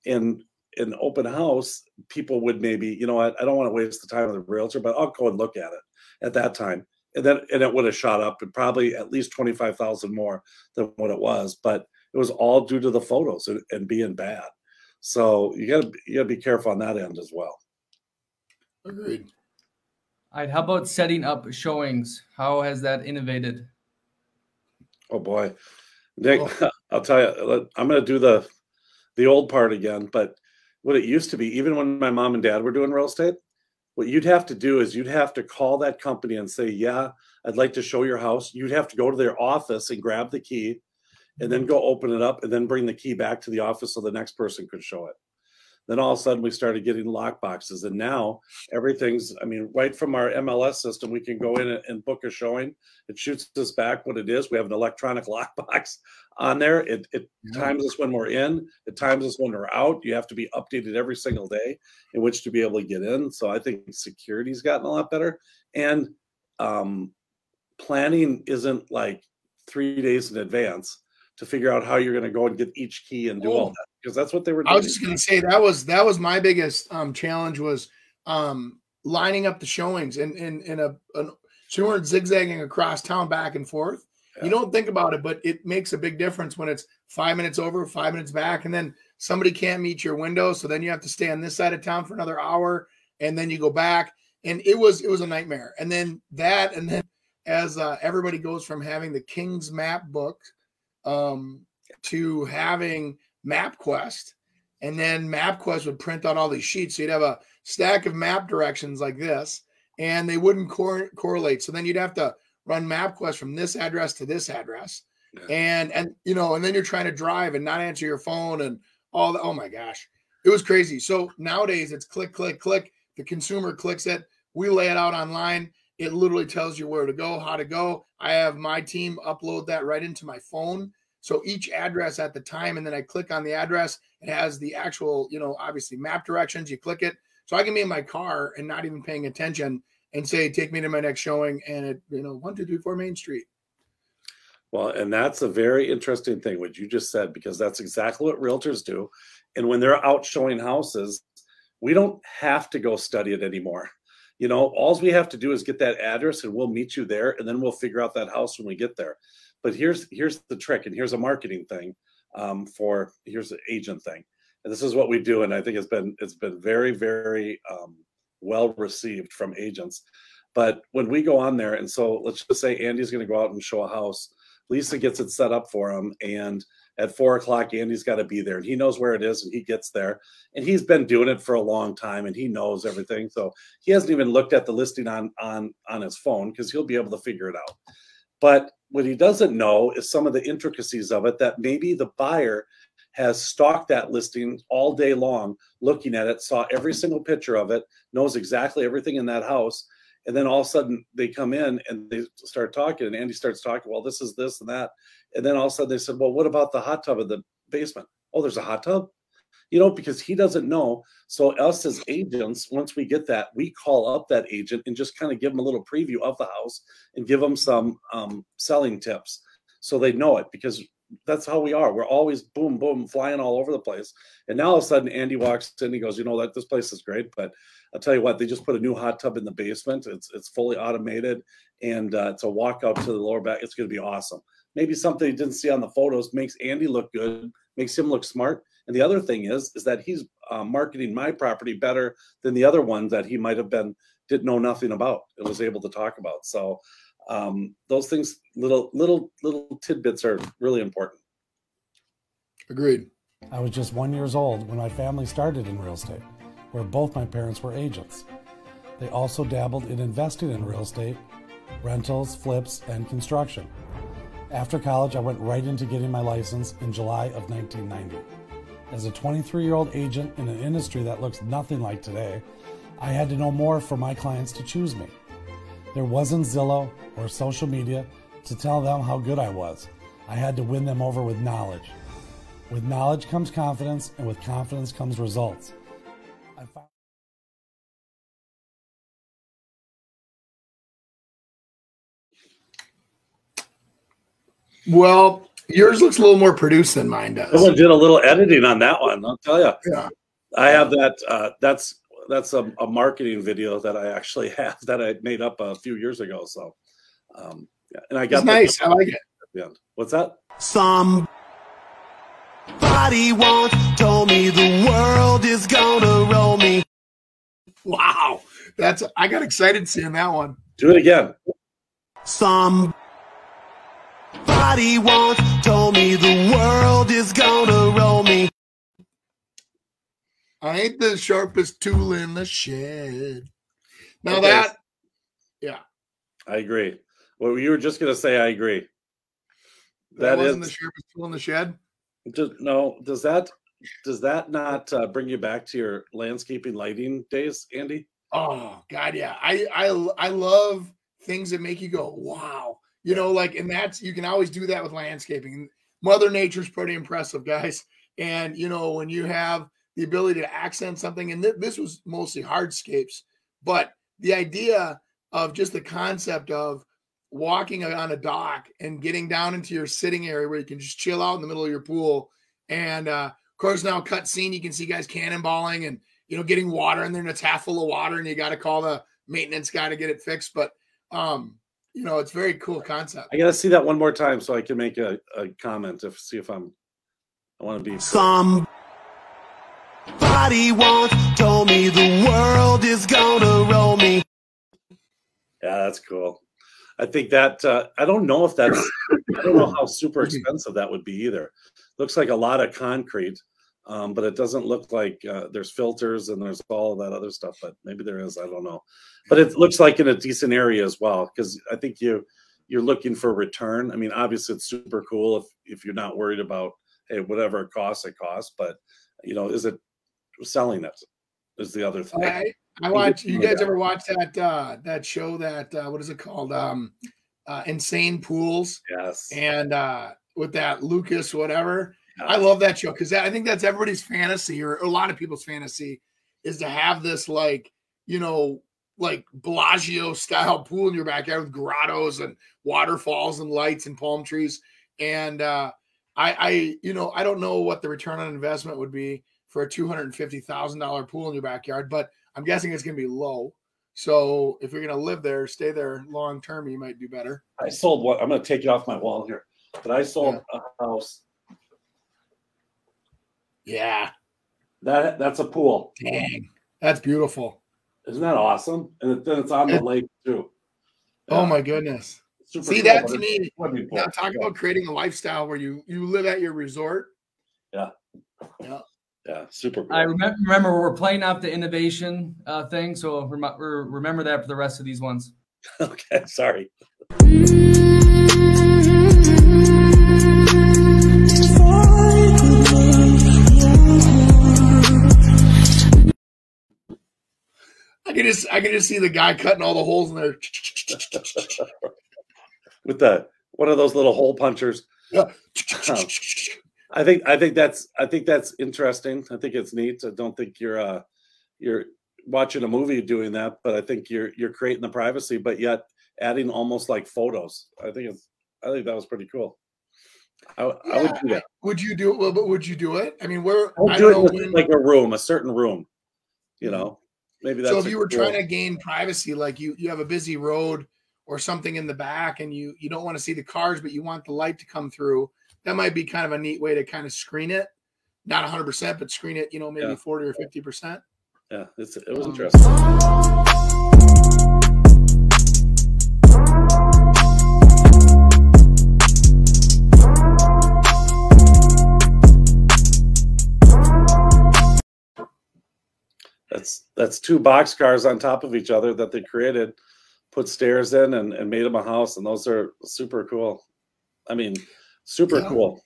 [0.04, 0.42] and
[0.76, 4.14] an open house, people would maybe, you know, I, I don't want to waste the
[4.14, 7.24] time of the realtor, but I'll go and look at it at that time, and
[7.24, 10.42] then and it would have shot up and probably at least twenty five thousand more
[10.76, 11.56] than what it was.
[11.62, 14.44] But it was all due to the photos and, and being bad.
[15.00, 17.58] So you got to you got to be careful on that end as well.
[18.84, 19.30] Agreed.
[20.32, 20.50] All right.
[20.50, 22.22] How about setting up showings?
[22.36, 23.66] How has that innovated?
[25.10, 25.54] Oh boy,
[26.16, 26.70] Nick, oh.
[26.90, 27.68] I'll tell you.
[27.76, 28.46] I'm going to do the
[29.16, 30.08] the old part again.
[30.12, 30.34] But
[30.82, 33.34] what it used to be, even when my mom and dad were doing real estate,
[33.94, 37.12] what you'd have to do is you'd have to call that company and say, "Yeah,
[37.44, 40.30] I'd like to show your house." You'd have to go to their office and grab
[40.30, 40.80] the key,
[41.40, 43.94] and then go open it up, and then bring the key back to the office
[43.94, 45.14] so the next person could show it.
[45.86, 48.40] Then all of a sudden we started getting lock boxes, and now
[48.72, 49.34] everything's.
[49.42, 52.30] I mean, right from our MLS system, we can go in and, and book a
[52.30, 52.74] showing.
[53.08, 54.50] It shoots us back what it is.
[54.50, 55.98] We have an electronic lock box
[56.38, 56.80] on there.
[56.80, 57.60] It, it Yeah.
[57.60, 58.66] times us when we're in.
[58.86, 60.00] It times us when we're out.
[60.04, 61.78] You have to be updated every single day
[62.14, 63.30] in which to be able to get in.
[63.30, 65.38] So I think security's gotten a lot better,
[65.74, 66.08] and
[66.58, 67.12] um,
[67.78, 69.22] planning isn't like
[69.66, 71.03] three days in advance
[71.36, 73.66] to figure out how you're going to go and get each key and do all
[73.68, 73.70] Oh.
[73.70, 74.72] that because that's what they were doing.
[74.72, 77.88] I was just gonna say that was that was my biggest um challenge was
[78.26, 81.30] um lining up the showings and in in a an,
[81.68, 84.04] so you weren't zigzagging across town back and forth.
[84.36, 84.44] Yeah.
[84.44, 87.58] You don't think about it, but it makes a big difference when it's five minutes
[87.58, 91.00] over, five minutes back, and then somebody can't meet your window, so then you have
[91.00, 92.88] to stay on this side of town for another hour,
[93.20, 94.12] and then you go back,
[94.44, 95.72] and it was it was a nightmare.
[95.78, 97.02] And then that, and then
[97.46, 100.38] as uh, everybody goes from having the King's Map book
[101.04, 101.60] um,
[102.02, 104.34] to having MapQuest,
[104.82, 106.96] and then MapQuest would print out all these sheets.
[106.96, 109.62] So you'd have a stack of map directions like this,
[109.98, 111.62] and they wouldn't cor- correlate.
[111.62, 112.34] So then you'd have to
[112.66, 115.02] run MapQuest from this address to this address,
[115.34, 115.46] Yeah.
[115.50, 118.62] and and you know, and then you're trying to drive and not answer your phone
[118.62, 118.80] and
[119.12, 119.40] all the.
[119.40, 120.08] Oh my gosh,
[120.44, 120.98] it was crazy.
[120.98, 122.92] So nowadays it's click, click, click.
[123.16, 124.24] The consumer clicks it.
[124.54, 125.70] We lay it out online.
[125.98, 128.06] It literally tells you where to go, how to go.
[128.20, 130.92] I have my team upload that right into my phone.
[131.20, 133.98] So each address at the time, and then I click on the address.
[134.20, 136.70] It has the actual, you know, obviously map directions.
[136.70, 139.82] You click it, so I can be in my car and not even paying attention
[140.12, 142.78] and say, "Take me to my next showing." And it, you know, one, two, three,
[142.78, 143.44] four Main Street.
[144.70, 148.40] Well, and that's a very interesting thing what you just said because that's exactly what
[148.40, 149.08] realtors do.
[149.56, 151.22] And when they're out showing houses,
[151.80, 153.88] we don't have to go study it anymore.
[154.38, 157.04] You know, all we have to do is get that address and we'll meet you
[157.04, 159.16] there and then we'll figure out that house when we get there.
[159.62, 161.94] But here's here's the trick and here's a marketing thing
[162.34, 164.24] um, for here's an agent thing.
[164.64, 167.60] And this is what we do and I think it's been it's been very very
[167.70, 167.96] um,
[168.40, 170.02] well received from agents.
[170.54, 173.40] But when we go on there and so let's just say Andy's going to go
[173.40, 174.34] out and show a house
[174.70, 176.64] Lisa gets it set up for him, and
[176.98, 179.52] at four o'clock, Andy's got to be there, and he knows where it is, and
[179.52, 180.20] he gets there,
[180.54, 183.28] and he's been doing it for a long time, and he knows everything.
[183.28, 186.84] So he hasn't even looked at the listing on on on his phone because he'll
[186.84, 187.76] be able to figure it out.
[188.40, 192.10] But what he doesn't know is some of the intricacies of it that maybe the
[192.16, 192.66] buyer
[193.12, 197.70] has stalked that listing all day long, looking at it, saw every single picture of
[197.70, 199.86] it, knows exactly everything in that house,
[200.26, 203.34] and then all of a sudden they come in and they start talking and andy
[203.34, 204.90] starts talking well this is this and that.
[205.34, 207.28] And then all of a sudden they said well what about the hot tub in
[207.28, 208.08] the basement?
[208.32, 209.08] Oh there's a hot tub?
[209.70, 211.02] You know because he doesn't know.
[211.26, 215.18] So us as agents once we get that we call up that agent and just
[215.18, 216.82] kind of give them a little preview of the house
[217.16, 219.42] and give them some um, selling tips
[219.80, 220.82] so they know it because
[221.26, 224.12] that's how we are we're always boom boom flying all over the place
[224.48, 226.64] and now all of a sudden andy walks in he goes you know that this
[226.64, 227.52] place is great but
[227.94, 230.06] I'll tell you what, they just put a new hot tub in the basement.
[230.06, 231.42] It's it's fully automated
[231.80, 233.62] and uh, it's a walk out to the lower back.
[233.62, 234.40] It's going to be awesome.
[234.74, 238.24] Maybe something you didn't see on the photos makes Andy look good, makes him look
[238.24, 238.64] smart.
[238.88, 242.64] And the other thing is, is that he's uh, marketing my property better than the
[242.64, 243.94] other ones that he might have been
[244.28, 246.44] didn't know nothing about and was able to talk about.
[246.44, 246.80] So
[247.28, 251.20] um, those things, little little little tidbits, are really important.
[252.70, 253.06] Agreed.
[253.52, 256.22] I was just one years old when my family started in real estate,
[256.72, 258.24] where both my parents were agents.
[259.00, 261.16] They also dabbled in investing in real estate,
[261.82, 263.66] rentals, flips, and construction.
[264.50, 268.16] After college, I went right into getting my license in July of 1990.
[268.92, 272.40] As a 23 year old agent in an industry that looks nothing like today,
[273.00, 275.08] I had to know more for my clients to choose me.
[275.94, 278.04] There wasn't Zillow or social media
[278.44, 279.88] to tell them how good I was.
[280.28, 281.90] I had to win them over with knowledge.
[282.70, 285.72] With knowledge comes confidence, and with confidence comes results.
[294.86, 297.52] Well, yours looks a little more produced than mine does.
[297.52, 299.24] Someone did a little editing on that one.
[299.24, 299.72] I'll tell you.
[299.90, 300.08] Yeah.
[300.56, 301.16] I have that.
[301.26, 301.96] Uh, that's
[302.28, 305.96] that's a, a marketing video that I actually have that I made up a few
[305.96, 306.44] years ago.
[306.46, 306.74] So,
[307.34, 308.80] um, yeah, and I got It's nice.
[308.80, 309.14] I like it.
[309.14, 309.20] at
[309.52, 309.78] the end.
[309.94, 310.36] What's that?
[310.58, 311.28] Somebody
[313.32, 316.82] once told me the world is gonna roll me.
[317.84, 318.40] Wow.
[318.76, 320.56] That's I got excited seeing that one.
[320.78, 321.34] Do it again.
[322.24, 322.94] Somebody
[324.98, 328.48] once told me the world is gonna roll me.
[330.64, 333.50] I ain't the sharpest tool in the shed.
[334.22, 334.48] Now Okay.
[334.48, 334.76] that
[335.60, 335.80] yeah,
[336.46, 336.98] I agree.
[337.38, 338.80] Well, you were just gonna say I agree.
[340.12, 341.78] that That wasn't is the sharpest tool in the shed.
[342.32, 342.96] just, no.
[343.02, 343.50] Does that
[344.06, 348.06] does that not uh, bring you back to your landscaping lighting days, Andy?
[348.32, 349.36] Oh God, yeah.
[349.42, 350.90] I I I love
[351.24, 352.78] things that make you go, wow.
[353.02, 355.68] You know, like, and that's you can always do that with landscaping.
[356.00, 357.84] Mother Nature's pretty impressive, guys.
[358.16, 362.02] And you know, when you have the ability to accent something, and th- this was
[362.04, 363.22] mostly hardscapes,
[363.62, 365.00] but the idea
[365.32, 366.84] of just the concept of
[367.30, 370.98] walking on a dock and getting down into your sitting area where you can just
[370.98, 372.30] chill out in the middle of your pool.
[372.68, 376.44] And uh, of course, now cut scene, you can see guys cannonballing and you know
[376.44, 378.82] getting water in there and it's half full of water, and you got to call
[378.82, 380.54] the maintenance guy to get it fixed.
[380.54, 380.72] But
[381.10, 381.56] um,
[381.92, 383.28] you know, it's very cool concept.
[383.32, 386.04] I got to see that one more time so I can make a, a comment
[386.04, 386.72] if see if I'm.
[387.60, 387.98] I want to be.
[390.44, 394.22] Somebody once told me the world is gonna roll me.
[395.62, 396.42] Yeah, that's cool.
[396.98, 398.78] I think that uh, I don't know if that's
[399.38, 401.50] I don't know how super expensive that would be either.
[401.96, 403.40] Looks like a lot of concrete,
[403.86, 407.56] um, but it doesn't look like uh, there's filters and there's all that other stuff.
[407.62, 408.36] But maybe there is.
[408.36, 408.82] I don't know.
[409.30, 412.22] But it looks like in a decent area as well because I think you
[412.68, 413.90] you're looking for return.
[413.90, 416.72] I mean, obviously it's super cool if if you're not worried about
[417.08, 418.76] hey whatever it costs it costs, but
[419.22, 419.78] you know is it
[420.42, 420.98] selling it
[421.58, 422.24] is the other thing.
[422.24, 423.24] I, I watch.
[423.24, 426.52] You guys ever watch that uh that show that uh what is it called?
[426.52, 426.92] Um
[427.46, 429.28] uh Insane Pools Yes.
[429.32, 431.94] and uh with that Lucas whatever.
[432.18, 432.26] Yeah.
[432.26, 435.44] I love that show because I think that's everybody's fantasy or a lot of people's
[435.44, 436.00] fantasy
[436.42, 437.72] is to have this like,
[438.06, 438.62] you know,
[438.98, 444.24] like Bellagio style pool in your backyard with grottos and waterfalls and lights and palm
[444.24, 444.60] trees.
[444.98, 445.70] And uh
[446.16, 449.22] I I you know, I don't know what the return on investment would be
[449.54, 452.72] for a two hundred and fifty thousand dollar pool in your backyard, but I'm guessing
[452.72, 453.54] it's going to be low.
[453.94, 457.44] So if you're going to live there, stay there long term, you might do better.
[457.60, 459.44] I sold what I'm going to take it off my wall here,
[459.84, 461.20] but I sold a house
[463.64, 464.10] Yeah,
[464.82, 465.92] that that's a pool.
[466.02, 466.50] dang,
[466.82, 467.62] that's beautiful.
[468.08, 468.90] Isn't that awesome?
[469.02, 470.50] And then it's on the lake too.
[471.28, 472.20] Oh my goodness.
[472.44, 473.36] super See cool, that to me.
[473.38, 473.98] a swimming pool.
[473.98, 474.40] Now talk Yeah.
[474.40, 477.06] about creating a lifestyle where you you live at your resort.
[477.72, 477.90] Yeah.
[478.60, 478.80] Yeah,
[479.50, 479.92] super cool.
[479.92, 484.48] I remember, remember we're playing out the innovation uh, thing, so rem- remember that for
[484.48, 485.32] the rest of these ones.
[485.80, 486.70] okay, sorry.
[498.06, 500.36] I can just I can just see the guy cutting all the holes in there.
[502.84, 504.82] With the one of those little hole punchers.
[505.10, 505.30] Yeah.
[506.94, 509.26] I think I think that's I think that's interesting.
[509.30, 510.02] I think it's neat.
[510.04, 511.02] I don't think you're uh
[511.58, 511.86] you're
[512.26, 515.82] watching a movie doing that, but I think you're you're creating the privacy, but yet
[516.20, 517.66] adding almost like photos.
[517.82, 518.28] I think it's
[518.62, 519.58] I think that was pretty cool.
[520.56, 521.44] I, I would do that.
[521.62, 522.18] Would you do it?
[522.18, 523.16] Well, but would you do it?
[523.20, 525.86] I mean, where I I do it when, like a room, a certain room.
[526.60, 527.00] You know,
[527.42, 530.00] maybe that's so if you were cool- trying to gain privacy, like you you have
[530.00, 530.86] a busy road
[531.26, 533.90] or something in the back, and you you don't want to see the cars, but
[533.92, 535.30] you want the light to come through,
[535.64, 537.66] that might be kind of a neat way to kind of screen it.
[538.26, 539.52] Not 100, percent but screen it.
[539.52, 539.96] You know, maybe Yeah.
[539.96, 541.00] 40 or 50 percent.
[541.50, 543.74] yeah, it's, it was Um, interesting.
[556.50, 559.72] That's that's two box cars on top of each other that they created,
[560.30, 563.64] put stairs in and, and made them a house, and those are super cool.
[564.28, 564.54] I mean,
[565.04, 565.48] super Yeah.
[565.48, 565.80] cool.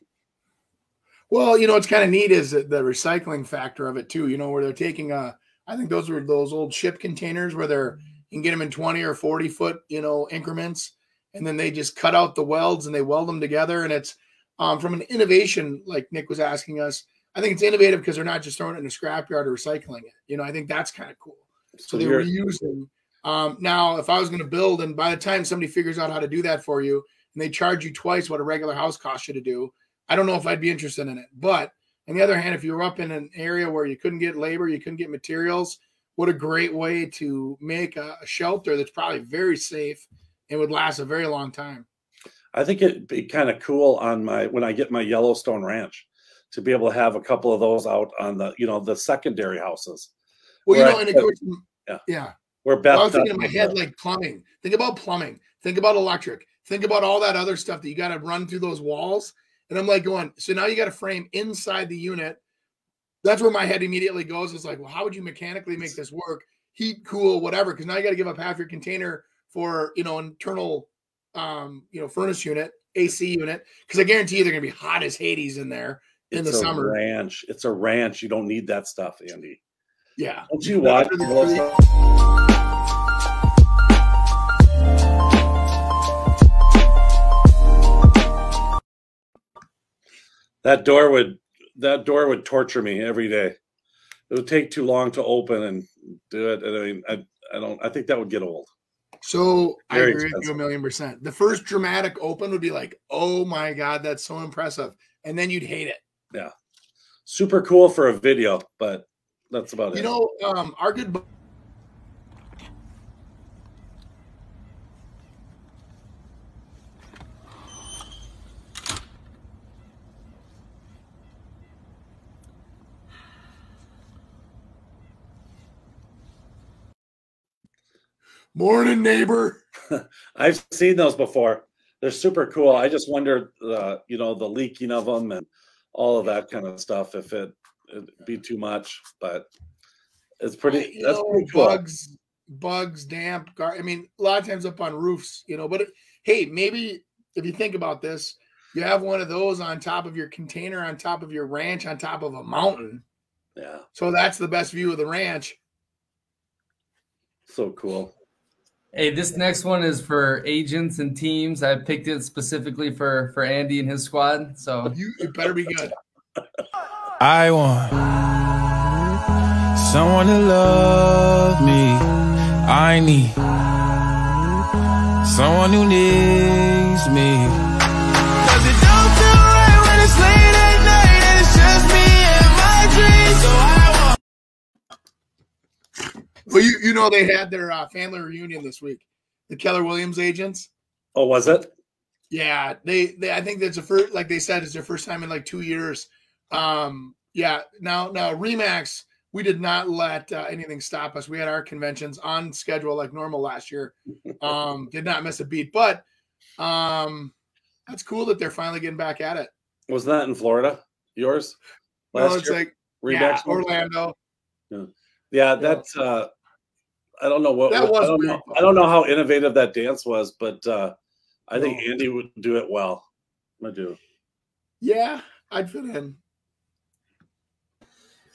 [1.30, 4.28] Well, you know, what's kind of neat is the recycling factor of it too.
[4.28, 7.66] You know, where they're taking a, I think those were those old ship containers where
[7.66, 7.98] they're
[8.30, 10.92] you can get them in 20 or 40 foot, you know, increments,
[11.34, 13.84] and then they just cut out the welds and they weld them together.
[13.84, 14.16] And it's
[14.58, 17.04] um, from an innovation, like Nick was asking us.
[17.34, 20.00] I think it's innovative because they're not just throwing it in a scrapyard or recycling
[20.04, 20.12] it.
[20.26, 21.36] You know, I think that's kind of cool.
[21.78, 22.52] So they're you're-
[23.24, 26.10] Um, now, if I was going to build, and by the time somebody figures out
[26.10, 27.02] how to do that for you,
[27.38, 29.72] and they charge you twice what a regular house costs you to do,
[30.08, 31.26] I don't know if I'd be interested in it.
[31.36, 31.70] But
[32.08, 34.36] on the other hand, if you were up in an area where you couldn't get
[34.36, 35.78] labor, you couldn't get materials,
[36.16, 40.04] what a great way to make a, a shelter that's probably very safe
[40.50, 41.86] and would last a very long time.
[42.54, 46.08] I think it'd be kind of cool on my when I get my Yellowstone ranch
[46.50, 48.96] to be able to have a couple of those out on the you know the
[48.96, 50.08] secondary houses
[50.66, 51.40] Well, you know, I and of could- course,
[51.86, 51.98] yeah.
[52.08, 52.32] yeah.
[52.64, 52.94] where Beth.
[52.94, 54.42] Well, I was thinking in my head like plumbing.
[54.62, 55.38] Think about plumbing.
[55.62, 56.46] Think about electric.
[56.68, 59.32] Think about all that other stuff that you got to run through those walls.
[59.70, 62.36] And I'm like going, so now you got a frame inside the unit.
[63.24, 64.52] That's where my head immediately goes.
[64.52, 66.44] It's like, well, how would you mechanically make this work?
[66.74, 67.72] Heat, cool, whatever.
[67.72, 70.88] Because now you got to give up half your container for you know internal,
[71.34, 73.64] um, you know, furnace unit, AC unit.
[73.86, 76.02] Because I guarantee you they're gonna be hot as Hades in there.
[76.30, 76.92] In it's the summer.
[76.92, 77.44] ranch.
[77.48, 78.22] It's a ranch.
[78.22, 79.62] You don't need that stuff, Andy.
[80.18, 80.44] Yeah.
[80.50, 81.08] Don't you watch?
[90.68, 91.38] That door would
[91.76, 93.54] that door would torture me every day.
[94.28, 95.88] It would take too long to open and
[96.30, 96.62] do it.
[96.62, 97.82] And I mean, I, I don't.
[97.82, 98.68] I think that would get old.
[99.22, 101.24] So I Very agree with you a million percent.
[101.24, 104.92] The first dramatic open would be like, oh my God, that's so impressive.
[105.24, 106.00] And then you'd hate it.
[106.34, 106.50] Yeah,
[107.24, 109.08] super cool for a video, but
[109.50, 110.02] that's about You it.
[110.02, 111.18] You know, um, our good
[128.54, 129.62] morning neighbor.
[130.36, 131.64] I've seen those before.
[132.00, 132.74] They're super cool.
[132.74, 135.46] I just wonder, uh, you know, the leaking of them and
[135.92, 137.14] all of that kind of stuff.
[137.14, 137.52] If it
[137.90, 139.46] it'd be too much, but
[140.40, 141.00] it's pretty.
[141.02, 141.66] That's know, pretty cool.
[141.66, 142.16] bugs,
[142.48, 143.54] bugs, damp.
[143.56, 145.66] Gar- I mean, a lot of times up on roofs, you know.
[145.68, 145.88] But it,
[146.22, 147.02] hey, maybe
[147.34, 148.36] if you think about this,
[148.74, 151.86] you have one of those on top of your container, on top of your ranch,
[151.86, 153.02] on top of a mountain.
[153.56, 155.56] Yeah, So that's the best view of the ranch.
[157.46, 158.14] so cool.
[158.94, 161.62] Hey, this next one is for agents and teams.
[161.62, 164.58] I picked it specifically for for Andy and his squad.
[164.58, 165.92] So You it better be good.
[167.20, 167.90] I want
[169.92, 171.92] someone to love me.
[172.66, 173.34] I need
[175.36, 177.67] someone who needs me.
[186.50, 189.04] Well, you you know they had their uh, family reunion this week.
[189.50, 190.70] The Keller Williams agents.
[191.14, 191.72] Oh, was it?
[192.30, 195.22] Yeah, they, they I think that's the first like they said it's their first time
[195.22, 196.08] in like two years.
[196.50, 197.62] Um, yeah.
[197.80, 201.28] Now now Remax, we did not let uh, anything stop us.
[201.28, 203.94] We had our conventions on schedule like normal last year.
[204.40, 206.04] Um, did not miss a beat, but
[206.58, 207.32] um,
[207.88, 209.48] that's cool that they're finally getting back at it.
[209.88, 210.78] Was that in Florida?
[211.16, 211.56] Yours?
[212.12, 213.64] Well, it's like Remax one?
[213.64, 214.14] Orlando.
[215.32, 215.96] Yeah, that's.
[215.96, 216.28] uh
[217.20, 217.72] I don't know what.
[217.72, 218.42] That was I don't know.
[218.56, 220.94] I don't know how innovative that dance was, but uh
[221.48, 221.92] I think No.
[221.92, 223.04] Andy would do it well.
[223.64, 223.96] I do.
[224.80, 226.16] Yeah, I'd fit in.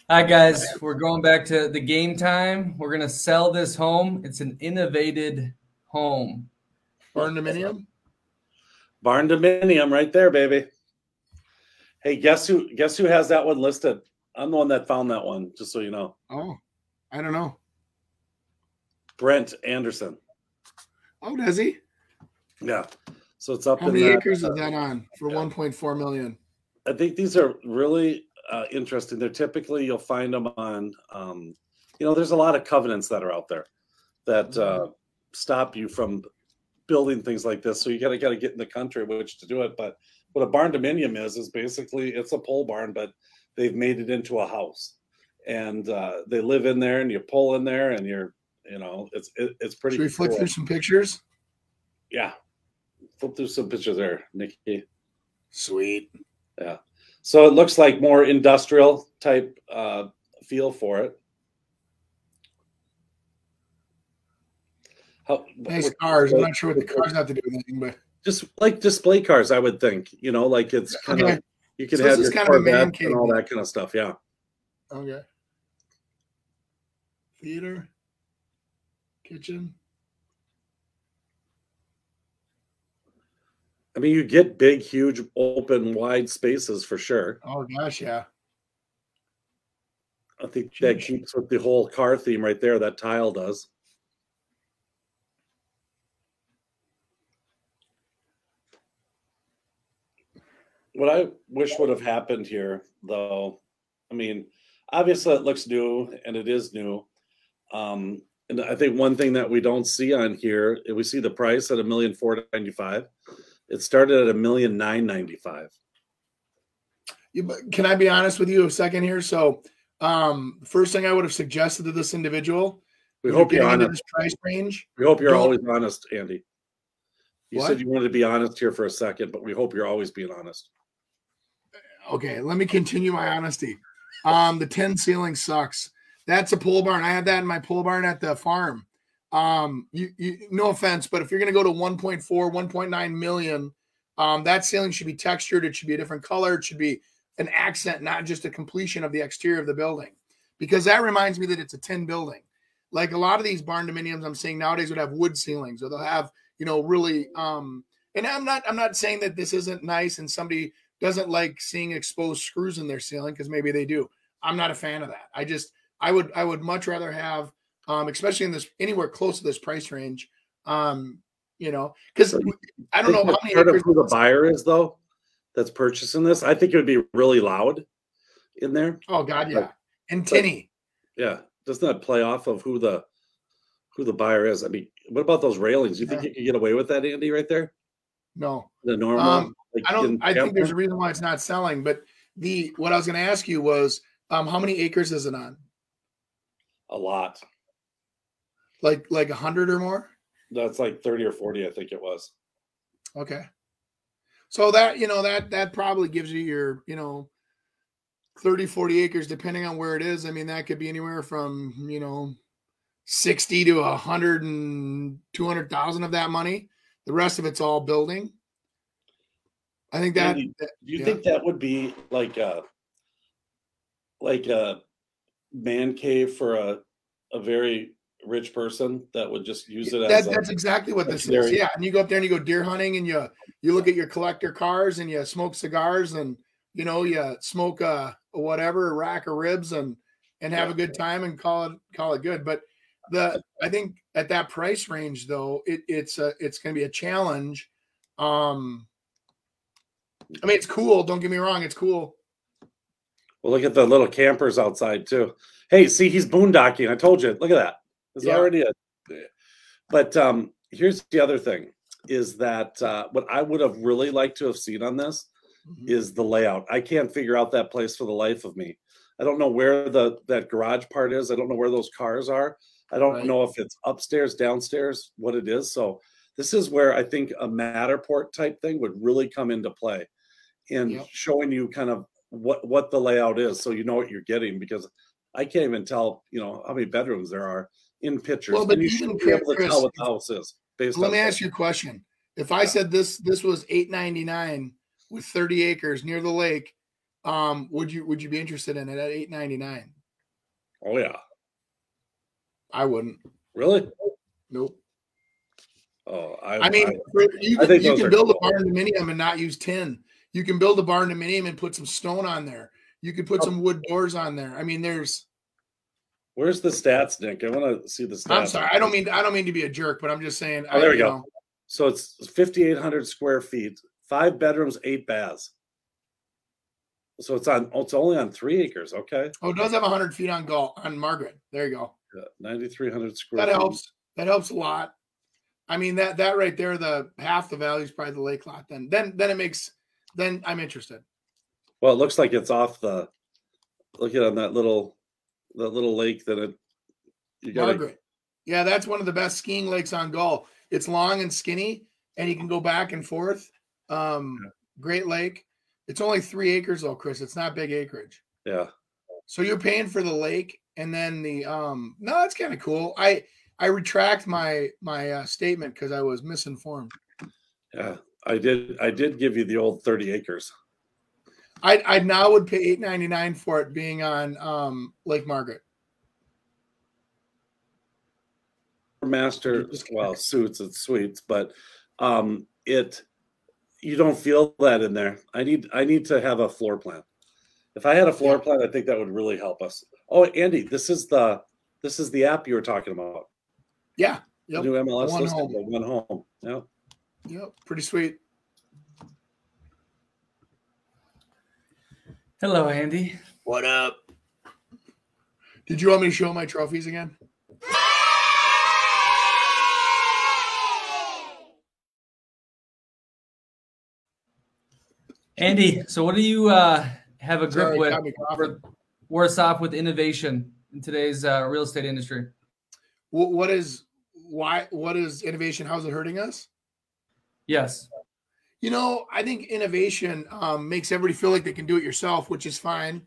[0.10, 2.78] Hi guys, we're going back to the game time.
[2.78, 4.22] We're gonna sell this home.
[4.26, 5.54] It's an innovated
[5.86, 6.50] home.
[7.16, 7.86] Barn Dominium.
[9.02, 10.68] Barn Dominium right there, baby.
[12.04, 14.02] Hey, guess who guess who has that one listed?
[14.36, 16.18] I'm the one that found that one, just so you know.
[16.30, 16.58] Oh,
[17.12, 17.58] I don't know.
[19.24, 20.18] Brent Anderson.
[21.22, 21.78] Oh, does he?
[22.60, 22.84] Yeah.
[23.38, 25.38] So it's up How in many that, acres uh, is that on for yeah.
[25.38, 26.38] 1.4 million?
[26.86, 29.20] I think these are really uh, interesting.
[29.20, 31.56] They're typically you'll find them on, um,
[32.00, 33.66] you know, there's a lot of covenants that are out there
[34.26, 34.88] that uh,
[35.34, 36.22] stop you from
[36.90, 37.80] building things like this.
[37.82, 39.78] So you gotta gotta get in the country which to do it.
[39.78, 39.96] But
[40.34, 43.14] what a barn dominium is is basically it's a pole barn, but
[43.56, 44.98] they've made it into a house,
[45.48, 48.34] and uh, they live in there, and you pull in there, and you're,
[48.70, 49.98] you know, it's it, it's pretty.
[49.98, 50.40] Should we flip cool.
[50.40, 51.22] through some pictures?
[52.12, 52.34] Yeah,
[53.18, 54.84] flip through some pictures there, Nikki.
[55.50, 56.12] Sweet.
[56.60, 56.78] Yeah.
[57.22, 60.08] So it looks like more industrial type uh,
[60.44, 61.20] feel for it.
[65.26, 66.34] How, Nice cars.
[66.34, 69.22] I'm not sure what the cars have to do with anything, but Just like display
[69.22, 70.10] cars, I would think.
[70.22, 71.34] You know, like it's kind Okay.
[71.34, 71.40] of
[71.78, 73.68] you can So have your kind of a man Corvette and all that kind of
[73.68, 73.94] stuff.
[73.94, 74.14] Yeah,
[74.92, 75.22] okay.
[77.42, 77.90] Theater,
[79.34, 79.74] kitchen.
[83.96, 87.40] I mean, you get big, huge, open, wide spaces for sure.
[87.44, 88.24] Oh gosh, yeah.
[90.44, 92.80] I think that keeps with the whole car theme right there.
[92.80, 93.68] That tile does.
[100.96, 103.62] What I wish would have happened here, though,
[104.12, 104.46] I mean,
[104.92, 107.06] obviously it looks new and it is new.
[107.72, 111.30] Um, and I think one thing that we don't see on here, we see the
[111.30, 113.06] price at a million four ninety five.
[113.70, 115.70] It started at a million nine ninety five.
[117.72, 119.22] Can I be honest with you a second here?
[119.22, 119.64] So,
[120.02, 122.84] um, first thing I would have suggested to this individual,
[123.24, 123.90] We hope you're honest.
[123.92, 124.88] this price range.
[124.98, 126.44] We hope you're Don't- always honest, Andy.
[127.50, 127.68] You What?
[127.70, 130.12] said you wanted to be honest here for a second, but we hope you're always
[130.12, 130.70] being honest.
[132.12, 133.80] Okay, let me continue my honesty.
[134.26, 135.90] Um, the 10 ceiling sucks.
[136.28, 137.04] That's a pole barn.
[137.04, 138.86] I had that in my pole barn at the farm.
[139.32, 143.72] Um, you, you no offense, but if you're gonna go to 1.4, 1.9 million,
[144.18, 147.02] um, that ceiling should be textured, it should be a different color, it should be
[147.40, 150.12] an accent, not just a completion of the exterior of the building,
[150.60, 152.44] because that reminds me that it's a tin building.
[152.92, 155.90] Like a lot of these barn dominiums I'm seeing nowadays would have wood ceilings, or
[155.90, 157.28] they'll have you know really.
[157.36, 161.60] um And I'm not I'm not saying that this isn't nice, and somebody doesn't like
[161.60, 164.08] seeing exposed screws in their ceiling because maybe they do.
[164.44, 165.30] I'm not a fan of that.
[165.34, 165.72] I just
[166.04, 167.50] I would I would much rather have,
[167.88, 170.30] um, especially in this anywhere close to this price range,
[170.66, 171.20] um,
[171.60, 172.36] you know, because
[172.92, 173.84] I don't know how many part of acres.
[173.86, 174.98] who the buyer is though
[175.56, 176.44] that's purchasing this.
[176.44, 177.86] I think it would be really loud
[178.58, 179.00] in there.
[179.08, 179.70] Oh God, yeah,
[180.10, 180.70] and tinny.
[181.16, 183.06] Yeah, doesn't that play off of who the
[183.96, 184.66] who the buyer is?
[184.66, 186.02] I mean, what about those railings?
[186.02, 187.32] You think you can get away with that, Andy?
[187.32, 187.72] Right there,
[188.36, 189.22] No, the normal.
[189.22, 190.22] Um, like I don't.
[190.22, 191.82] I think there's a reason why it's not selling.
[191.82, 192.02] But
[192.36, 194.02] the what I was going to ask you was,
[194.32, 195.56] um, how many acres is it on?
[196.94, 197.40] A lot.
[198.82, 200.10] Like like a hundred or more?
[200.52, 202.32] That's like thirty or forty, I think it was.
[203.16, 203.44] Okay.
[204.50, 207.28] So that, you know, that that probably gives you your, you know,
[208.42, 210.26] 30, 40 acres, depending on where it is.
[210.26, 212.34] I mean, that could be anywhere from, you know,
[213.06, 216.70] 60 to a hundred and 200,000 of that money.
[217.06, 218.32] The rest of it's all building.
[219.92, 221.06] I think that, Andy, that- Do you yeah.
[221.06, 222.62] think that would be like a
[224.22, 224.82] like a
[225.54, 226.80] man cave for a
[227.32, 227.92] a very
[228.26, 231.52] rich person that would just use it that, as a, that's exactly what this is.
[231.52, 231.68] Yeah.
[231.76, 233.28] And you go up there and you go deer hunting and you,
[233.62, 236.38] you look at your collector cars and you smoke cigars and,
[236.74, 239.98] you know, you smoke a, a whatever, a rack of ribs and,
[240.42, 242.46] and have a good time and call it, call it good.
[242.46, 242.62] But
[243.12, 246.86] the, I think at that price range though, it, it's a, it's going to be
[246.86, 247.70] a challenge.
[248.20, 248.88] Um,
[250.42, 251.04] I mean, it's cool.
[251.04, 251.64] Don't get me wrong.
[251.64, 252.16] It's cool.
[253.44, 255.36] Well look at the little campers outside too.
[255.70, 256.90] Hey, see he's boondocking.
[256.90, 257.38] I told you.
[257.40, 257.76] Look at that.
[258.16, 258.38] It's Yeah.
[258.38, 258.72] already a
[259.90, 261.72] but um here's the other thing
[262.08, 265.26] is that uh what I would have really liked to have seen on this
[265.68, 265.90] Mhm.
[265.90, 266.66] is the layout.
[266.70, 268.78] I can't figure out that place for the life of me.
[269.20, 271.32] I don't know where the that garage part is.
[271.32, 272.58] I don't know where those cars are.
[272.92, 273.26] I don't Right.
[273.26, 275.72] know if it's upstairs, downstairs, what it is.
[275.72, 276.02] So
[276.36, 280.06] this is where I think a Matterport type thing would really come into play
[280.70, 281.08] in Yep.
[281.12, 284.58] showing you kind of what what the layout is so you know what you're getting
[284.58, 284.88] because
[285.36, 287.70] I can't even tell, you know, how many bedrooms there are
[288.02, 288.54] in pictures.
[288.54, 290.56] Well, but and you even should be able to Chris, tell what the house is
[290.78, 292.04] based Let me ask you a question.
[292.36, 294.74] If I said this, this was 899
[295.10, 296.74] with 30 acres near the lake,
[297.26, 299.90] um, would you, would you be interested in it at 899?
[300.86, 301.16] Oh yeah.
[302.74, 303.20] I wouldn't.
[303.54, 303.88] Really?
[304.50, 304.78] Nope.
[306.06, 308.40] Oh, I, I mean, I- you I you can build a cool.
[308.42, 310.00] barn dominium and not use tin.
[310.34, 312.72] You can build a barn dominium and put some stone on there.
[313.02, 313.46] You could put Oh.
[313.46, 314.56] some wood doors on there.
[314.58, 315.28] I mean, there's.
[316.36, 317.44] where's the stats, Nick?
[317.44, 318.32] I want to see the stats.
[318.36, 318.70] I'm sorry.
[318.72, 319.08] I don't mean.
[319.10, 320.66] I don't mean to be a jerk, but I'm just saying.
[320.72, 321.18] Oh, there we go.
[321.18, 321.26] know,
[321.68, 323.80] So it's 5,800 square feet,
[324.10, 325.52] five bedrooms, eight baths.
[327.22, 327.70] So it's on.
[327.74, 328.94] Oh, it's only on three acres.
[328.94, 331.38] Okay, oh, it does have 100 feet on Gull on Margaret.
[331.52, 331.94] There you go.
[332.16, 333.38] yeah, 9,300 square.
[333.46, 333.56] That feet.
[333.60, 333.92] helps.
[334.18, 334.94] That helps a lot.
[335.70, 338.66] I mean that that right there, the half the value is probably the lake lot.
[338.70, 339.70] Then then then it makes
[340.16, 341.02] then I'm interested.
[341.82, 343.10] Well, it looks like it's off the.
[344.00, 344.98] Look at on that little,
[345.56, 346.56] that little lake that it.
[347.42, 348.02] You got Margaret.
[348.46, 350.48] Yeah, that's one of the best skiing lakes on Gull.
[350.72, 351.86] It's long and skinny,
[352.18, 353.52] and you can go back and forth.
[353.90, 354.40] Um,
[354.80, 355.46] great lake.
[355.88, 357.22] It's only three acres though, Chris.
[357.22, 358.24] It's not big acreage.
[358.46, 358.68] Yeah,
[359.26, 362.94] So you're paying for the lake and then the um no, that's kind of cool.
[362.98, 363.24] I
[363.60, 366.92] I retract my my uh, statement because I was misinformed.
[367.74, 367.98] yeah.
[368.26, 368.78] I did.
[368.80, 370.52] I did give you the old 30 acres.
[371.62, 375.62] I I now would pay eight ninety nine for it being on um Lake Margaret.
[379.06, 381.52] master well suits and suites but
[382.00, 383.02] um it
[383.82, 387.04] you don't feel that in there i need i need to have a floor plan
[387.76, 388.44] if i had a floor Yeah.
[388.44, 391.42] plan i think that would really help us oh andy this is the
[391.82, 393.28] this is the app you were talking about
[393.98, 394.20] Yeah.
[394.48, 395.72] the new mls One listing, Home.
[395.72, 396.62] one home yeah
[397.28, 397.54] Yep.
[397.66, 398.20] Pretty sweet.
[402.42, 403.18] Hello, Andy.
[403.46, 403.98] What up?
[405.66, 407.16] Did you want me to show my trophies again?
[415.38, 416.86] Andy, so what do you uh,
[417.18, 418.62] have a grip Sorry, with got me coughing.
[419.10, 422.28] worse off with innovation in today's uh, real estate industry?
[423.10, 424.68] What, what is why?
[424.70, 425.66] What is innovation?
[425.66, 426.50] How's it hurting us?
[427.48, 427.90] Yes.
[428.62, 432.30] You know, I think innovation um, makes everybody feel like they can do it yourself,
[432.30, 433.02] which is fine.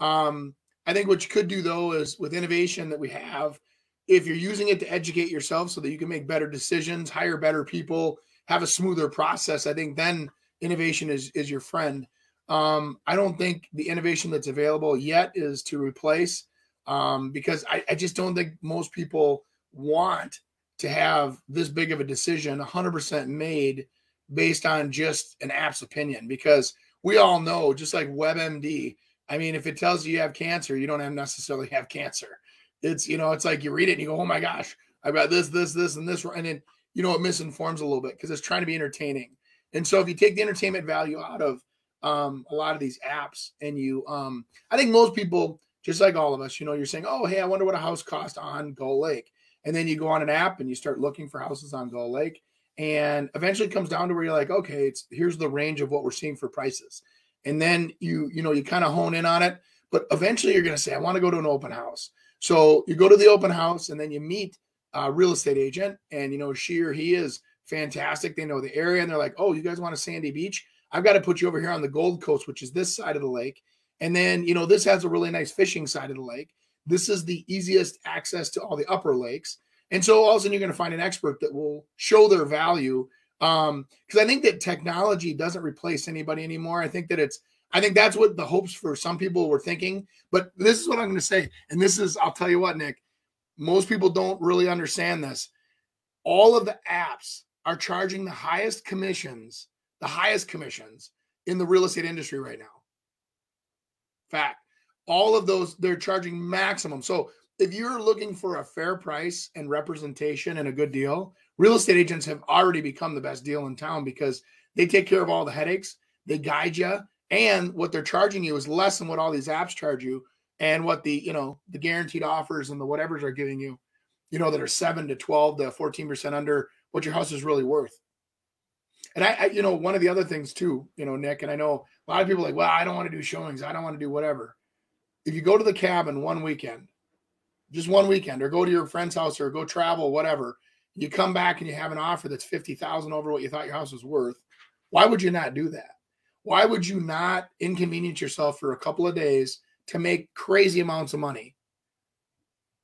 [0.00, 0.54] Um,
[0.86, 3.60] I think what you could do though is with innovation that we have,
[4.08, 7.36] if you're using it to educate yourself so that you can make better decisions, hire
[7.36, 10.28] better people, have a smoother process, I think then
[10.60, 12.06] innovation is is your friend.
[12.48, 16.44] Um, I don't think the innovation that's available yet is to replace
[16.86, 20.40] um, because I, I just don't think most people want
[20.82, 23.86] to have this big of a decision 100% made
[24.34, 26.74] based on just an app's opinion because
[27.04, 28.96] we all know just like WebMD
[29.28, 32.38] I mean if it tells you you have cancer you don't have necessarily have cancer.
[32.82, 35.14] It's you know it's like you read it and you go oh my gosh I've
[35.14, 36.62] got this this this and this and then
[36.94, 39.36] you know it misinforms a little bit because it's trying to be entertaining.
[39.72, 41.62] And so if you take the entertainment value out of
[42.02, 46.16] um, a lot of these apps and you um, I think most people just like
[46.16, 48.36] all of us you know you're saying oh hey I wonder what a house cost
[48.36, 49.30] on Gull Lake
[49.64, 52.12] and then you go on an app and you start looking for houses on Gull
[52.12, 52.42] Lake.
[52.78, 55.90] And eventually it comes down to where you're like okay it's here's the range of
[55.90, 57.02] what we're seeing for prices.
[57.44, 59.60] And then you you know you kind of hone in on it.
[59.90, 62.10] But eventually you're going to say i want to go to an open house.
[62.38, 64.58] So you go to the open house and then you meet
[64.94, 68.34] a real estate agent and you know she or he is fantastic.
[68.34, 70.66] They know the area and they're like oh you guys want a sandy beach?
[70.90, 73.16] I've got to put you over here on the gold coast which is this side
[73.16, 73.62] of the lake.
[74.00, 76.54] And then you know this has a really nice fishing side of the lake
[76.86, 79.58] this is the easiest access to all the upper lakes
[79.92, 82.26] and so all of a sudden you're going to find an expert that will show
[82.26, 83.06] their value.
[83.42, 86.82] Um, because I think that technology doesn't replace anybody anymore.
[86.82, 87.40] I think that it's
[87.74, 90.06] I think that's what the hopes for some people were thinking.
[90.30, 91.48] But this is what I'm going to say.
[91.70, 93.02] And this is, I'll tell you what, Nick,
[93.56, 95.48] most people don't really understand this.
[96.24, 99.68] All of the apps are charging the highest commissions,
[100.00, 101.10] the highest commissions
[101.46, 102.66] in the real estate industry right now.
[104.30, 104.61] Fact.
[105.06, 107.02] All of those, they're charging maximum.
[107.02, 111.74] So if you're looking for a fair price and representation and a good deal, real
[111.74, 114.42] estate agents have already become the best deal in town because
[114.74, 115.96] they take care of all the headaches,
[116.26, 116.98] they guide you,
[117.30, 120.24] and what they're charging you is less than what all these apps charge you
[120.60, 123.78] and what the, you know, the guaranteed offers and the whatevers are giving you,
[124.30, 127.64] you know, that are 7 to 12 to 14% under what your house is really
[127.64, 127.98] worth.
[129.14, 131.50] And I, I, you know, one of the other things too, you know, Nick, and
[131.50, 133.62] I know a lot of people like, well, I don't want to do showings.
[133.62, 134.56] I don't want to do whatever.
[135.24, 136.88] If you go to the cabin one weekend
[137.72, 140.58] just one weekend or go to your friend's house or go travel, whatever.
[140.94, 143.74] You come back and you have an offer that's 50,000 over what you thought your
[143.74, 144.36] house was worth.
[144.90, 145.92] Why would you not do that?
[146.42, 151.14] Why would you not inconvenience yourself for a couple of days to make crazy amounts
[151.14, 151.56] of money?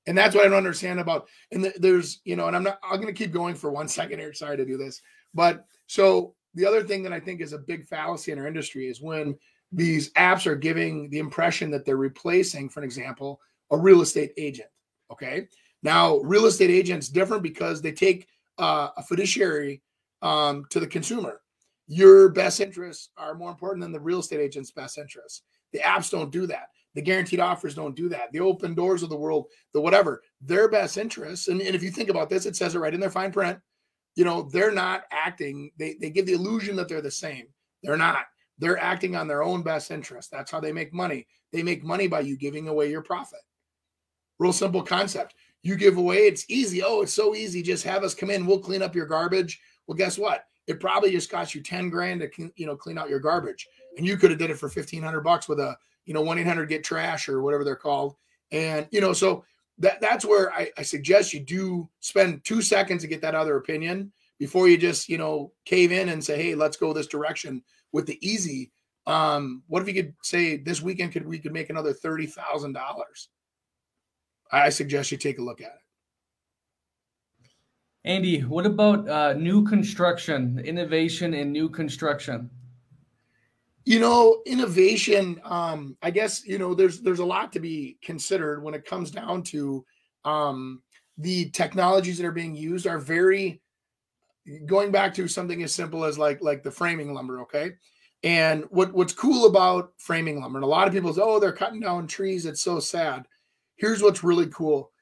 [0.07, 1.29] And that's what I don't understand about.
[1.53, 3.89] And the, there's, you know, and I'm not, I'm going to keep going for one
[3.89, 4.33] second here.
[4.33, 5.03] Sorry to do this.
[5.35, 8.89] But so the other thing that I think is a big fallacy in our industry
[8.89, 9.37] is when
[9.73, 13.41] these apps are giving the impression that they're replacing, for an example,
[13.71, 14.69] a real estate agent.
[15.11, 15.49] Okay.
[15.83, 18.27] Now, real estate agents different because they take
[18.59, 19.83] uh, a fiduciary
[20.23, 21.41] um, to the consumer.
[21.87, 25.43] Your best interests are more important than the real estate agent's best interests.
[25.73, 26.69] The apps don't do that.
[26.95, 28.33] The guaranteed offers don't do that.
[28.33, 31.49] The open doors of the world, the whatever, their best interests.
[31.49, 33.59] And, and if you think about this, it says it right in their fine print.
[34.17, 37.47] You know, they're not acting, they, they give the illusion that they're the same.
[37.83, 38.25] They're not.
[38.59, 40.31] They're acting on their own best interest.
[40.31, 41.27] That's how they make money.
[41.53, 43.41] They make money by you giving away your profit.
[44.39, 45.35] Real simple concept.
[45.63, 46.83] You give away, it's easy.
[46.83, 47.63] Oh, it's so easy.
[47.63, 48.47] Just have us come in.
[48.47, 49.61] We'll clean up your garbage.
[49.87, 50.45] Well, guess what?
[50.67, 53.67] It probably just cost you 10 grand to you know clean out your garbage.
[53.97, 56.85] And you could have did it for 1500 bucks with a, you know, 1-800 get
[56.85, 58.15] trash or whatever they're called.
[58.53, 59.45] And, you know, so
[59.79, 63.57] that that's where I, I suggest you do spend two seconds to get that other
[63.57, 67.63] opinion before you just, you know, cave in and say, hey, let's go this direction
[67.93, 68.73] with the easy.
[69.07, 72.73] Um, what if you could say this weekend could we could make another thirty thousand
[72.73, 73.29] dollars?
[74.51, 77.49] I suggest you take a look at it.
[78.05, 82.49] Andy, what about uh, new construction, innovation in new construction?
[83.85, 85.41] You know, innovation.
[85.45, 89.11] Um, I guess you know there's there's a lot to be considered when it comes
[89.11, 89.85] down to
[90.25, 90.83] um,
[91.17, 93.61] the technologies that are being used are very
[94.67, 97.41] going back to something as simple as like like the framing lumber.
[97.43, 97.73] Okay,
[98.23, 101.53] and what what's cool about framing lumber, and a lot of people say, oh, they're
[101.53, 102.47] cutting down trees.
[102.47, 103.27] It's so sad
[103.79, 104.93] here's what's really cool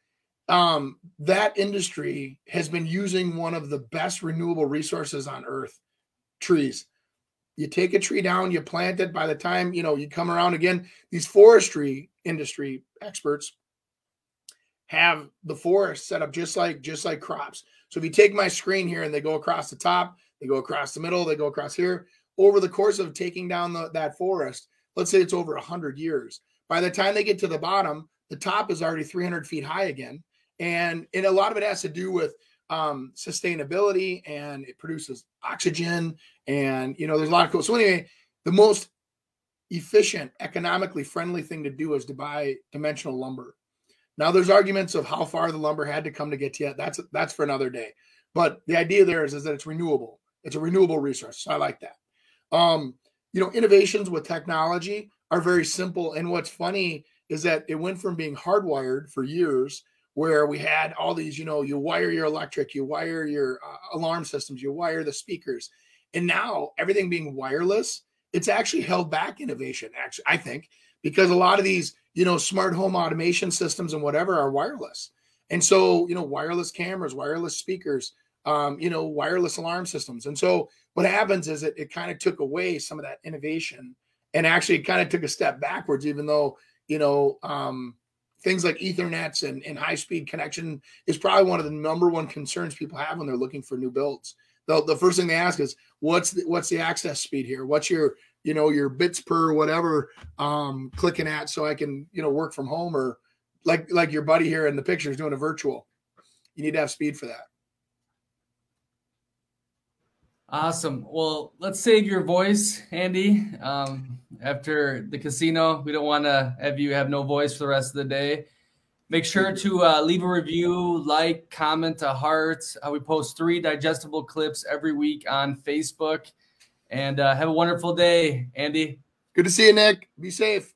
[0.49, 5.81] um, that industry has been using one of the best renewable resources on earth
[6.41, 6.87] trees
[7.57, 10.31] you take a tree down you plant it by the time you know you come
[10.31, 13.57] around again these forestry industry experts
[14.87, 18.49] have the forest set up just like just like crops so if you take my
[18.49, 21.47] screen here and they go across the top they go across the middle they go
[21.47, 22.07] across here
[22.39, 26.41] over the course of taking down the, that forest let's say it's over 100 years
[26.69, 29.85] by the time they get to the bottom the top is already 300 feet high
[29.85, 30.23] again.
[30.59, 32.35] And, and a lot of it has to do with
[32.71, 36.17] um, sustainability and it produces oxygen.
[36.47, 37.63] And, you know, there's a lot of cool.
[37.63, 38.09] So, anyway,
[38.45, 38.89] the most
[39.71, 43.57] efficient, economically friendly thing to do is to buy dimensional lumber.
[44.19, 46.77] Now, there's arguments of how far the lumber had to come to get to it.
[46.77, 47.91] That's that's for another day.
[48.35, 50.21] But the idea there is, is that it's renewable.
[50.45, 51.43] It's a renewable resource.
[51.43, 52.57] So I like that.
[52.57, 52.95] Um,
[53.33, 56.15] you know, innovations with technology are very simple.
[56.15, 59.83] And what's funny is that it went from being hardwired for years,
[60.15, 63.99] where we had all these, you know, you wire your electric, you wire your uh,
[63.99, 65.69] alarm systems, you wire the speakers,
[66.15, 68.03] and now everything being wireless,
[68.33, 69.91] it's actually held back innovation.
[69.99, 70.71] Actually, I think
[71.03, 75.11] because a lot of these, you know, smart home automation systems and whatever are wireless,
[75.51, 78.13] and so you know, wireless cameras, wireless speakers,
[78.45, 82.19] um, you know, wireless alarm systems, and so what happens is it it kind of
[82.19, 83.95] took away some of that innovation
[84.35, 86.59] and actually kind of took a step backwards, even though
[86.89, 87.95] you know um,
[88.43, 92.27] things like Ethernets and, and high speed connection is probably one of the number one
[92.27, 94.37] concerns people have when they're looking for new builds.
[94.67, 97.67] The, the first thing they ask is what's the, what's the access speed here?
[97.67, 98.15] What's your
[98.47, 102.55] you know your bits per whatever um, clicking at so I can you know work
[102.55, 103.19] from home or
[103.65, 105.89] like like your buddy here in the picture is doing a virtual.
[106.55, 107.49] You need to have speed for that.
[110.49, 111.05] Awesome.
[111.11, 113.49] Well, let's save your voice, Andy.
[113.61, 117.69] Um, after the casino, we don't want to have you have no voice for the
[117.69, 118.47] rest of the day.
[119.09, 122.65] Make sure to uh, leave a review, like, comment, a heart.
[122.81, 126.31] Uh, we post three digestible clips every week on Facebook.
[126.91, 129.01] And uh, have a wonderful day, Andy.
[129.35, 130.09] Good to see you, Nick.
[130.19, 130.76] Be safe.